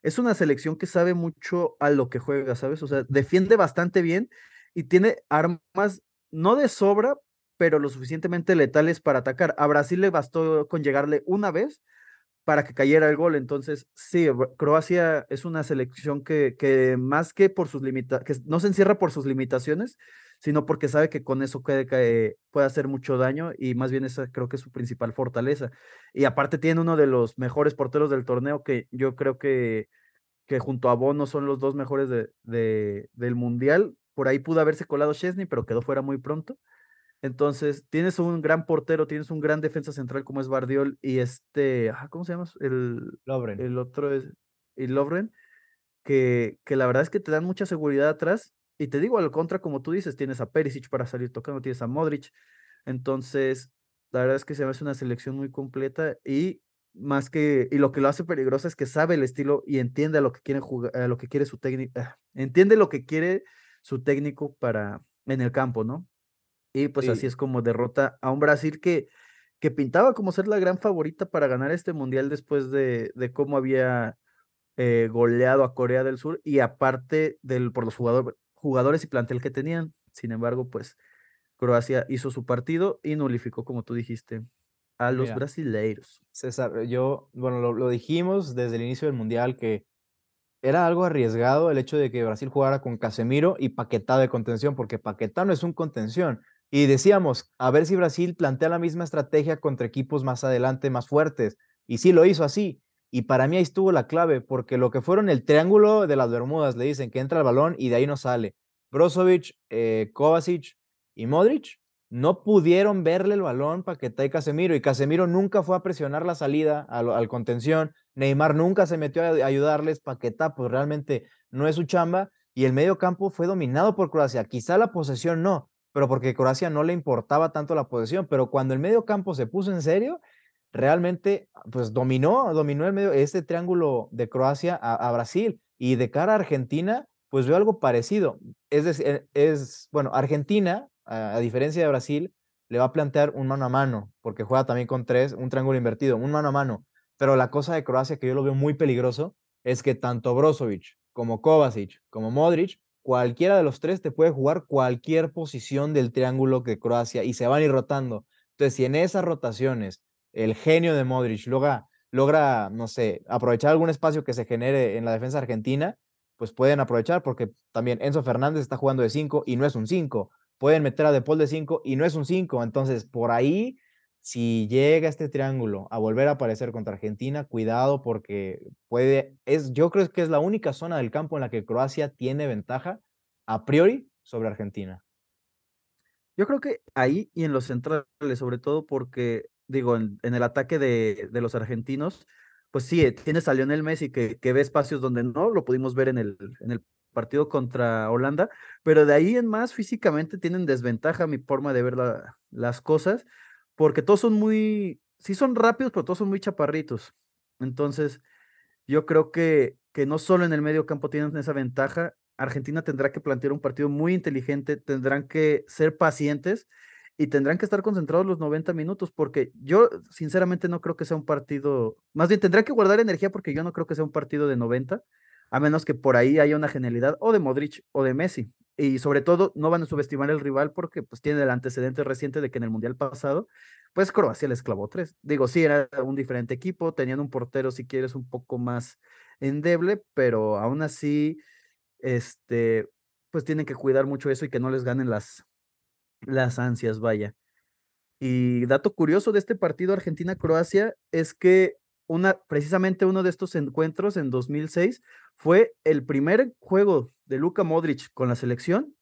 es 0.03 0.19
una 0.19 0.33
selección 0.35 0.75
que 0.77 0.85
sabe 0.85 1.13
mucho 1.13 1.77
a 1.79 1.89
lo 1.89 2.09
que 2.09 2.19
juega, 2.19 2.55
¿sabes? 2.55 2.83
O 2.83 2.87
sea, 2.87 3.05
defiende 3.09 3.55
bastante 3.55 4.01
bien 4.01 4.29
y 4.73 4.83
tiene 4.83 5.17
armas 5.29 6.01
no 6.31 6.55
de 6.55 6.67
sobra, 6.67 7.15
pero 7.57 7.79
lo 7.79 7.89
suficientemente 7.89 8.55
letales 8.55 8.99
para 8.99 9.19
atacar. 9.19 9.55
A 9.57 9.65
Brasil 9.67 10.01
le 10.01 10.09
bastó 10.09 10.67
con 10.67 10.83
llegarle 10.83 11.23
una 11.25 11.51
vez 11.51 11.81
para 12.45 12.63
que 12.65 12.73
cayera 12.73 13.09
el 13.09 13.17
gol. 13.17 13.35
Entonces, 13.35 13.87
sí, 13.95 14.27
Croacia 14.57 15.25
es 15.29 15.45
una 15.45 15.63
selección 15.63 16.23
que, 16.23 16.55
que 16.59 16.97
más 16.97 17.33
que 17.33 17.49
por 17.49 17.67
sus 17.69 17.81
limitaciones, 17.81 18.25
que 18.25 18.49
no 18.49 18.59
se 18.59 18.67
encierra 18.67 18.99
por 18.99 19.11
sus 19.11 19.25
limitaciones, 19.25 19.97
sino 20.39 20.65
porque 20.65 20.87
sabe 20.87 21.09
que 21.09 21.23
con 21.23 21.41
eso 21.41 21.61
puede, 21.61 22.37
puede 22.51 22.65
hacer 22.65 22.87
mucho 22.87 23.17
daño 23.17 23.51
y 23.57 23.75
más 23.75 23.91
bien 23.91 24.05
esa 24.05 24.27
creo 24.31 24.49
que 24.49 24.57
es 24.57 24.61
su 24.61 24.71
principal 24.71 25.13
fortaleza. 25.13 25.71
Y 26.13 26.25
aparte 26.25 26.57
tiene 26.57 26.81
uno 26.81 26.97
de 26.97 27.07
los 27.07 27.37
mejores 27.37 27.73
porteros 27.73 28.09
del 28.09 28.25
torneo 28.25 28.63
que 28.63 28.87
yo 28.91 29.15
creo 29.15 29.37
que, 29.37 29.89
que 30.47 30.59
junto 30.59 30.89
a 30.89 30.95
Bono 30.95 31.25
son 31.25 31.45
los 31.45 31.59
dos 31.59 31.75
mejores 31.75 32.09
de, 32.09 32.29
de, 32.43 33.09
del 33.13 33.35
Mundial. 33.35 33.95
Por 34.13 34.27
ahí 34.27 34.39
pudo 34.39 34.61
haberse 34.61 34.85
colado 34.85 35.13
Chesney, 35.13 35.45
pero 35.45 35.65
quedó 35.65 35.81
fuera 35.81 36.01
muy 36.01 36.17
pronto. 36.17 36.57
Entonces, 37.21 37.85
tienes 37.89 38.19
un 38.19 38.41
gran 38.41 38.65
portero, 38.65 39.07
tienes 39.07 39.31
un 39.31 39.39
gran 39.39 39.61
defensa 39.61 39.91
central 39.91 40.23
como 40.23 40.41
es 40.41 40.47
Bardiol 40.47 40.99
y 41.01 41.19
este, 41.19 41.89
ah, 41.89 42.07
¿cómo 42.09 42.23
se 42.23 42.33
llama? 42.33 42.45
El, 42.59 43.19
Lobren. 43.25 43.59
el 43.59 43.77
otro 43.79 44.13
es 44.13 44.25
el 44.75 44.93
Lobren, 44.93 45.31
que, 46.03 46.59
que 46.65 46.75
la 46.75 46.85
verdad 46.85 47.01
es 47.01 47.09
que 47.09 47.19
te 47.19 47.31
dan 47.31 47.43
mucha 47.43 47.65
seguridad 47.65 48.09
atrás. 48.09 48.53
Y 48.77 48.87
te 48.87 48.99
digo, 48.99 49.17
al 49.17 49.31
contra, 49.31 49.59
como 49.59 49.81
tú 49.81 49.91
dices, 49.91 50.15
tienes 50.15 50.41
a 50.41 50.51
Perisic 50.51 50.89
para 50.89 51.07
salir 51.07 51.31
tocando, 51.31 51.61
tienes 51.61 51.81
a 51.81 51.87
Modric. 51.87 52.31
Entonces, 52.85 53.71
la 54.11 54.21
verdad 54.21 54.35
es 54.35 54.45
que 54.45 54.55
se 54.55 54.63
me 54.65 54.71
hace 54.71 54.83
una 54.83 54.93
selección 54.93 55.35
muy 55.35 55.51
completa 55.51 56.17
y 56.25 56.61
más 56.93 57.29
que, 57.29 57.67
y 57.71 57.77
lo 57.77 57.91
que 57.91 58.01
lo 58.01 58.07
hace 58.07 58.23
peligrosa 58.23 58.67
es 58.67 58.75
que 58.75 58.85
sabe 58.85 59.15
el 59.15 59.23
estilo 59.23 59.63
y 59.65 59.79
entiende 59.79 60.19
a 60.19 60.21
lo 60.21 60.31
que 60.31 60.41
quiere 60.41 60.59
jugar, 60.61 60.95
a 60.95 61.07
lo 61.07 61.17
que 61.17 61.27
quiere 61.27 61.45
su 61.45 61.57
técnico, 61.57 61.99
ah, 61.99 62.17
entiende 62.33 62.77
lo 62.77 62.89
que 62.89 63.05
quiere 63.05 63.43
su 63.81 64.03
técnico 64.03 64.55
para 64.59 65.01
en 65.25 65.41
el 65.41 65.51
campo, 65.51 65.83
¿no? 65.83 66.07
Y 66.73 66.89
pues 66.89 67.09
así 67.09 67.25
es 67.27 67.35
como 67.35 67.61
derrota 67.61 68.17
a 68.21 68.31
un 68.31 68.39
Brasil 68.39 68.79
que, 68.81 69.07
que 69.59 69.71
pintaba 69.71 70.13
como 70.13 70.31
ser 70.31 70.47
la 70.47 70.59
gran 70.59 70.77
favorita 70.79 71.27
para 71.27 71.47
ganar 71.47 71.71
este 71.71 71.93
mundial 71.93 72.29
después 72.29 72.71
de, 72.71 73.11
de 73.15 73.31
cómo 73.33 73.57
había 73.57 74.17
eh, 74.77 75.09
goleado 75.11 75.63
a 75.63 75.75
Corea 75.75 76.03
del 76.03 76.17
Sur 76.17 76.41
y 76.43 76.59
aparte 76.59 77.39
del, 77.41 77.71
por 77.71 77.85
los 77.85 77.95
jugadores 77.95 78.35
y 78.63 79.07
plantel 79.07 79.41
que 79.41 79.51
tenían. 79.51 79.93
Sin 80.11 80.31
embargo, 80.31 80.69
pues 80.69 80.97
Croacia 81.57 82.05
hizo 82.09 82.31
su 82.31 82.45
partido 82.45 82.99
y 83.03 83.15
nulificó, 83.15 83.63
como 83.63 83.83
tú 83.83 83.93
dijiste, 83.93 84.43
a 84.97 85.11
los 85.11 85.33
brasileiros. 85.33 86.21
César, 86.31 86.83
yo, 86.83 87.29
bueno, 87.33 87.59
lo, 87.59 87.73
lo 87.73 87.89
dijimos 87.89 88.55
desde 88.55 88.77
el 88.77 88.83
inicio 88.83 89.07
del 89.07 89.15
mundial 89.15 89.57
que 89.57 89.85
era 90.61 90.87
algo 90.87 91.05
arriesgado 91.05 91.69
el 91.69 91.77
hecho 91.77 91.95
de 91.95 92.09
que 92.09 92.23
Brasil 92.23 92.49
jugara 92.49 92.81
con 92.81 92.97
Casemiro 92.97 93.55
y 93.59 93.69
Paquetá 93.69 94.17
de 94.17 94.29
contención, 94.29 94.75
porque 94.75 94.97
Paquetá 94.97 95.45
no 95.45 95.53
es 95.53 95.61
un 95.61 95.73
contención. 95.73 96.41
Y 96.71 96.87
decíamos, 96.87 97.53
a 97.59 97.69
ver 97.69 97.85
si 97.85 97.95
Brasil 97.95 98.35
plantea 98.35 98.69
la 98.69 98.79
misma 98.79 99.03
estrategia 99.03 99.57
contra 99.57 99.85
equipos 99.85 100.23
más 100.23 100.43
adelante, 100.43 100.89
más 100.89 101.07
fuertes. 101.07 101.57
Y 101.85 101.99
sí 101.99 102.11
lo 102.11 102.25
hizo 102.25 102.43
así. 102.43 102.81
Y 103.15 103.21
para 103.21 103.47
mí 103.47 103.55
ahí 103.55 103.63
estuvo 103.63 103.93
la 103.93 104.07
clave, 104.07 104.41
porque 104.41 104.77
lo 104.77 104.91
que 104.91 104.99
fueron 104.99 105.29
el 105.29 105.45
triángulo 105.45 106.05
de 106.05 106.17
las 106.17 106.29
Bermudas, 106.29 106.75
le 106.75 106.83
dicen 106.83 107.11
que 107.11 107.21
entra 107.21 107.37
el 107.37 107.45
balón 107.45 107.73
y 107.79 107.87
de 107.87 107.95
ahí 107.95 108.05
no 108.05 108.17
sale. 108.17 108.55
Brozovic, 108.91 109.55
eh, 109.69 110.11
Kovacic 110.13 110.75
y 111.15 111.25
Modric 111.25 111.79
no 112.09 112.43
pudieron 112.43 113.05
verle 113.05 113.35
el 113.35 113.41
balón 113.41 113.83
Paquetá 113.83 114.25
y 114.25 114.29
Casemiro. 114.29 114.75
Y 114.75 114.81
Casemiro 114.81 115.27
nunca 115.27 115.63
fue 115.63 115.77
a 115.77 115.79
presionar 115.81 116.25
la 116.25 116.35
salida 116.35 116.85
al, 116.89 117.09
al 117.09 117.29
contención. 117.29 117.93
Neymar 118.15 118.53
nunca 118.53 118.85
se 118.85 118.97
metió 118.97 119.23
a 119.23 119.45
ayudarles. 119.45 120.01
Paquetá, 120.01 120.53
pues 120.53 120.69
realmente 120.69 121.23
no 121.51 121.69
es 121.69 121.77
su 121.77 121.85
chamba. 121.85 122.31
Y 122.53 122.65
el 122.65 122.73
medio 122.73 122.97
campo 122.97 123.29
fue 123.29 123.47
dominado 123.47 123.95
por 123.95 124.11
Croacia. 124.11 124.43
Quizá 124.43 124.77
la 124.77 124.91
posesión 124.91 125.41
no, 125.41 125.69
pero 125.93 126.09
porque 126.09 126.33
Croacia 126.33 126.69
no 126.69 126.83
le 126.83 126.91
importaba 126.91 127.53
tanto 127.53 127.75
la 127.75 127.87
posesión, 127.87 128.27
pero 128.29 128.51
cuando 128.51 128.73
el 128.73 128.81
medio 128.81 129.05
campo 129.05 129.33
se 129.35 129.47
puso 129.47 129.71
en 129.71 129.81
serio, 129.81 130.19
realmente 130.75 131.47
pues 131.71 131.93
dominó, 131.93 132.53
dominó 132.53 132.85
el 132.85 132.93
medio, 132.93 133.13
este 133.13 133.41
triángulo 133.41 134.09
de 134.11 134.27
Croacia 134.27 134.75
a, 134.75 135.11
Brasil 135.13 135.61
y 135.77 135.95
de 135.95 136.11
cara 136.11 136.33
a 136.33 136.35
Argentina, 136.35 137.07
pues 137.29 137.47
veo 137.47 137.55
algo 137.55 137.79
parecido. 137.79 138.37
Es 138.69 138.83
decir, 138.83 139.25
es, 139.33 139.87
bueno, 139.91 140.11
Argentina, 140.13 140.89
a, 141.05 141.39
diferencia 141.39 141.81
de 141.81 141.87
Brasil, 141.87 142.33
le 142.67 142.79
va 142.79 142.85
a 142.85 142.93
plantear 142.93 143.31
un 143.35 143.47
mano 143.47 143.65
a 143.65 143.69
mano, 143.69 144.11
porque 144.21 144.43
juega 144.43 144.65
también 144.65 144.87
con 144.87 145.05
tres, 145.05 145.31
un 145.33 145.49
triángulo 145.49 145.77
invertido, 145.77 146.17
un 146.17 146.31
mano 146.31 146.49
a 146.49 146.51
mano. 146.51 146.85
Pero 147.17 147.37
la 147.37 147.49
cosa 147.49 147.73
de 147.73 147.85
Croacia 147.85 148.17
que 148.17 148.27
yo 148.27 148.35
lo 148.35 148.43
veo 148.43 148.53
muy 148.53 148.73
peligroso 148.73 149.35
es 149.63 149.81
que 149.81 149.95
tanto 149.95 150.35
Brozovic 150.35 150.97
como 151.13 151.41
Kovacic 151.41 152.01
como 152.09 152.31
Modric 152.31 152.81
cualquiera 153.01 153.55
de 153.55 153.63
los 153.63 153.79
tres 153.79 154.01
te 154.01 154.11
puede 154.11 154.31
jugar 154.31 154.65
cualquier 154.67 155.31
posición 155.31 155.93
del 155.93 156.11
triángulo 156.11 156.63
que 156.63 156.79
Croacia 156.79 157.23
y 157.23 157.33
se 157.33 157.47
van 157.47 157.61
a 157.61 157.65
ir 157.65 157.71
rotando. 157.71 158.25
Entonces, 158.51 158.73
si 158.73 158.83
en 158.83 158.95
esas 158.95 159.23
rotaciones 159.23 160.01
el 160.35 160.55
genio 160.55 160.95
de 160.95 161.03
Modric 161.03 161.47
logra, 161.47 161.87
logra, 162.11 162.69
no 162.71 162.87
sé, 162.87 163.23
aprovechar 163.27 163.71
algún 163.71 163.89
espacio 163.89 164.23
que 164.23 164.33
se 164.33 164.45
genere 164.45 164.97
en 164.97 165.05
la 165.05 165.11
defensa 165.11 165.37
argentina, 165.37 165.97
pues 166.37 166.51
pueden 166.51 166.79
aprovechar 166.79 167.23
porque 167.23 167.51
también 167.71 167.99
Enzo 168.01 168.23
Fernández 168.23 168.61
está 168.61 168.77
jugando 168.77 169.03
de 169.03 169.09
5 169.09 169.43
y 169.45 169.55
no 169.55 169.65
es 169.65 169.75
un 169.75 169.87
5. 169.87 170.29
Pueden 170.57 170.83
meter 170.83 171.05
a 171.05 171.11
De 171.11 171.21
Paul 171.21 171.37
de 171.37 171.47
5 171.47 171.81
y 171.83 171.95
no 171.95 172.05
es 172.05 172.15
un 172.15 172.25
5. 172.25 172.63
Entonces, 172.63 173.05
por 173.05 173.31
ahí 173.31 173.77
si 174.25 174.67
llega 174.67 175.07
este 175.07 175.29
triángulo 175.29 175.87
a 175.91 175.99
volver 175.99 176.27
a 176.27 176.31
aparecer 176.31 176.71
contra 176.71 176.95
Argentina, 176.95 177.43
cuidado 177.43 178.01
porque 178.01 178.59
puede, 178.87 179.37
es, 179.45 179.71
yo 179.71 179.91
creo 179.91 180.09
que 180.09 180.23
es 180.23 180.29
la 180.29 180.39
única 180.39 180.73
zona 180.73 180.97
del 180.97 181.11
campo 181.11 181.37
en 181.37 181.41
la 181.41 181.51
que 181.51 181.63
Croacia 181.63 182.09
tiene 182.09 182.47
ventaja 182.47 182.99
a 183.45 183.65
priori 183.65 184.09
sobre 184.23 184.47
Argentina. 184.47 185.05
Yo 186.35 186.47
creo 186.47 186.59
que 186.59 186.81
ahí 186.95 187.29
y 187.35 187.43
en 187.43 187.53
los 187.53 187.65
centrales, 187.65 188.07
sobre 188.33 188.57
todo 188.57 188.87
porque, 188.87 189.45
digo, 189.67 189.95
en, 189.95 190.19
el 190.21 190.43
ataque 190.43 190.79
de, 190.79 191.29
de, 191.31 191.41
los 191.41 191.55
argentinos, 191.55 192.27
pues 192.71 192.85
sí, 192.85 193.11
tienes 193.11 193.47
a 193.47 193.53
Lionel 193.53 193.83
Messi 193.83 194.11
que, 194.11 194.37
que 194.39 194.53
ve 194.53 194.61
espacios 194.61 195.01
donde 195.01 195.23
no, 195.23 195.49
lo 195.49 195.65
pudimos 195.65 195.95
ver 195.95 196.09
en 196.09 196.17
el, 196.17 196.37
en 196.59 196.71
el 196.71 196.83
partido 197.13 197.49
contra 197.49 198.11
Holanda, 198.11 198.49
pero 198.83 199.05
de 199.05 199.13
ahí 199.13 199.35
en 199.37 199.47
más 199.47 199.73
físicamente 199.73 200.37
tienen 200.37 200.65
desventaja 200.65 201.27
mi 201.27 201.37
forma 201.37 201.73
de 201.73 201.81
ver 201.83 201.95
la, 201.95 202.37
las 202.51 202.81
cosas 202.81 203.25
porque 203.75 204.01
todos 204.01 204.21
son 204.21 204.33
muy, 204.33 205.01
sí 205.19 205.35
son 205.35 205.55
rápidos, 205.55 205.91
pero 205.91 206.05
todos 206.05 206.19
son 206.19 206.29
muy 206.29 206.39
chaparritos. 206.39 207.13
Entonces, 207.59 208.21
yo 208.87 209.05
creo 209.05 209.31
que, 209.31 209.77
que 209.91 210.05
no 210.05 210.17
solo 210.17 210.45
en 210.45 210.53
el 210.53 210.61
medio 210.61 210.85
campo 210.85 211.09
tienen 211.09 211.35
esa 211.37 211.53
ventaja, 211.53 212.15
Argentina 212.37 212.83
tendrá 212.83 213.11
que 213.11 213.21
plantear 213.21 213.53
un 213.53 213.61
partido 213.61 213.89
muy 213.89 214.13
inteligente, 214.13 214.77
tendrán 214.77 215.27
que 215.27 215.65
ser 215.67 215.97
pacientes 215.97 216.67
y 217.17 217.27
tendrán 217.27 217.57
que 217.57 217.65
estar 217.65 217.81
concentrados 217.81 218.25
los 218.25 218.39
90 218.39 218.73
minutos, 218.73 219.11
porque 219.11 219.51
yo 219.61 219.89
sinceramente 220.09 220.67
no 220.67 220.81
creo 220.81 220.95
que 220.95 221.05
sea 221.05 221.17
un 221.17 221.25
partido, 221.25 221.97
más 222.13 222.27
bien 222.27 222.39
tendrán 222.39 222.65
que 222.65 222.73
guardar 222.73 222.99
energía 222.99 223.31
porque 223.31 223.53
yo 223.53 223.63
no 223.63 223.73
creo 223.73 223.87
que 223.87 223.95
sea 223.95 224.03
un 224.03 224.11
partido 224.11 224.47
de 224.47 224.57
90, 224.57 225.01
a 225.51 225.59
menos 225.59 225.85
que 225.85 225.93
por 225.93 226.17
ahí 226.17 226.39
haya 226.39 226.55
una 226.55 226.67
genialidad 226.67 227.17
o 227.19 227.31
de 227.31 227.39
Modric 227.39 227.83
o 227.91 228.03
de 228.03 228.13
Messi. 228.13 228.51
Y 228.77 228.99
sobre 228.99 229.21
todo, 229.21 229.53
no 229.55 229.69
van 229.69 229.83
a 229.83 229.85
subestimar 229.85 230.29
el 230.29 230.41
rival 230.41 230.73
porque 230.73 231.01
pues 231.01 231.21
tiene 231.21 231.41
el 231.43 231.49
antecedente 231.49 232.03
reciente 232.03 232.41
de 232.41 232.51
que 232.51 232.57
en 232.57 232.63
el 232.65 232.69
Mundial 232.69 232.97
pasado, 232.97 233.47
pues 233.93 234.11
Croacia 234.11 234.49
les 234.49 234.61
clavó 234.63 234.89
tres. 234.89 235.15
Digo, 235.21 235.47
sí, 235.47 235.63
era 235.63 235.87
un 236.03 236.15
diferente 236.15 236.53
equipo, 236.53 236.93
tenían 236.93 237.21
un 237.21 237.29
portero, 237.29 237.71
si 237.71 237.87
quieres, 237.87 238.15
un 238.15 238.27
poco 238.27 238.57
más 238.57 238.99
endeble, 239.39 240.03
pero 240.13 240.57
aún 240.57 240.81
así, 240.81 241.37
este, 241.99 242.89
pues 243.31 243.45
tienen 243.45 243.65
que 243.65 243.75
cuidar 243.75 244.05
mucho 244.05 244.29
eso 244.29 244.43
y 244.43 244.49
que 244.49 244.59
no 244.59 244.69
les 244.69 244.83
ganen 244.83 245.09
las, 245.09 245.45
las 246.27 246.59
ansias, 246.59 246.99
vaya. 246.99 247.35
Y 248.19 248.65
dato 248.65 248.93
curioso 248.93 249.31
de 249.31 249.39
este 249.39 249.55
partido 249.55 249.93
Argentina-Croacia 249.93 250.95
es 251.11 251.33
que 251.33 251.75
una, 252.07 252.39
precisamente 252.47 253.05
uno 253.05 253.23
de 253.23 253.29
estos 253.29 253.55
encuentros 253.55 254.17
en 254.17 254.29
2006 254.29 255.01
fue 255.35 255.73
el 255.83 256.05
primer 256.05 256.53
juego 256.59 257.11
de 257.25 257.37
Luka 257.37 257.63
Modric 257.63 258.09
con 258.13 258.29
la 258.29 258.35
selección, 258.35 258.95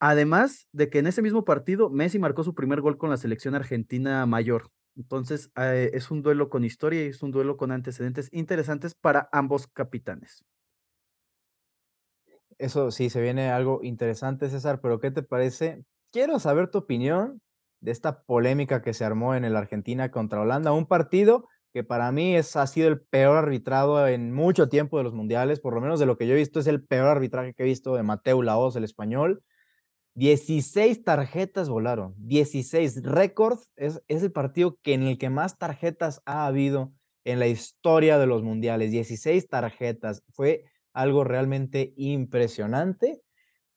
además 0.00 0.66
de 0.72 0.90
que 0.90 0.98
en 0.98 1.06
ese 1.06 1.22
mismo 1.22 1.44
partido 1.44 1.90
Messi 1.90 2.18
marcó 2.18 2.44
su 2.44 2.54
primer 2.54 2.80
gol 2.80 2.98
con 2.98 3.10
la 3.10 3.16
selección 3.16 3.54
argentina 3.54 4.26
mayor. 4.26 4.70
Entonces, 4.96 5.50
eh, 5.56 5.90
es 5.94 6.10
un 6.10 6.22
duelo 6.22 6.50
con 6.50 6.64
historia 6.64 7.04
y 7.04 7.08
es 7.08 7.22
un 7.22 7.30
duelo 7.30 7.56
con 7.56 7.72
antecedentes 7.72 8.28
interesantes 8.32 8.94
para 8.94 9.28
ambos 9.32 9.66
capitanes. 9.68 10.44
Eso 12.58 12.90
sí, 12.90 13.08
se 13.08 13.22
viene 13.22 13.50
algo 13.50 13.80
interesante, 13.82 14.50
César, 14.50 14.80
pero 14.82 15.00
¿qué 15.00 15.10
te 15.10 15.22
parece? 15.22 15.84
Quiero 16.12 16.40
saber 16.40 16.68
tu 16.70 16.78
opinión 16.78 17.40
de 17.80 17.92
esta 17.92 18.22
polémica 18.22 18.82
que 18.82 18.94
se 18.94 19.04
armó 19.04 19.34
en 19.34 19.44
el 19.44 19.56
Argentina 19.56 20.10
contra 20.10 20.40
Holanda, 20.40 20.72
un 20.72 20.86
partido 20.86 21.46
que 21.72 21.84
para 21.84 22.10
mí 22.10 22.34
es, 22.34 22.56
ha 22.56 22.66
sido 22.66 22.88
el 22.88 23.00
peor 23.00 23.36
arbitrado 23.36 24.06
en 24.08 24.32
mucho 24.32 24.68
tiempo 24.68 24.98
de 24.98 25.04
los 25.04 25.14
mundiales, 25.14 25.60
por 25.60 25.74
lo 25.74 25.80
menos 25.80 26.00
de 26.00 26.06
lo 26.06 26.18
que 26.18 26.26
yo 26.26 26.34
he 26.34 26.38
visto, 26.38 26.58
es 26.58 26.66
el 26.66 26.84
peor 26.84 27.06
arbitraje 27.06 27.54
que 27.54 27.62
he 27.62 27.66
visto 27.66 27.94
de 27.94 28.02
Mateo 28.02 28.42
Laos, 28.42 28.74
el 28.74 28.82
español. 28.82 29.44
16 30.14 31.04
tarjetas 31.04 31.68
volaron, 31.68 32.14
16 32.18 33.04
récords, 33.04 33.70
es, 33.76 34.02
es 34.08 34.24
el 34.24 34.32
partido 34.32 34.78
que 34.82 34.94
en 34.94 35.04
el 35.04 35.16
que 35.16 35.30
más 35.30 35.58
tarjetas 35.58 36.20
ha 36.26 36.46
habido 36.46 36.92
en 37.24 37.38
la 37.38 37.46
historia 37.46 38.18
de 38.18 38.26
los 38.26 38.42
mundiales, 38.42 38.90
16 38.90 39.48
tarjetas, 39.48 40.24
fue 40.32 40.64
algo 40.92 41.22
realmente 41.22 41.92
impresionante. 41.96 43.22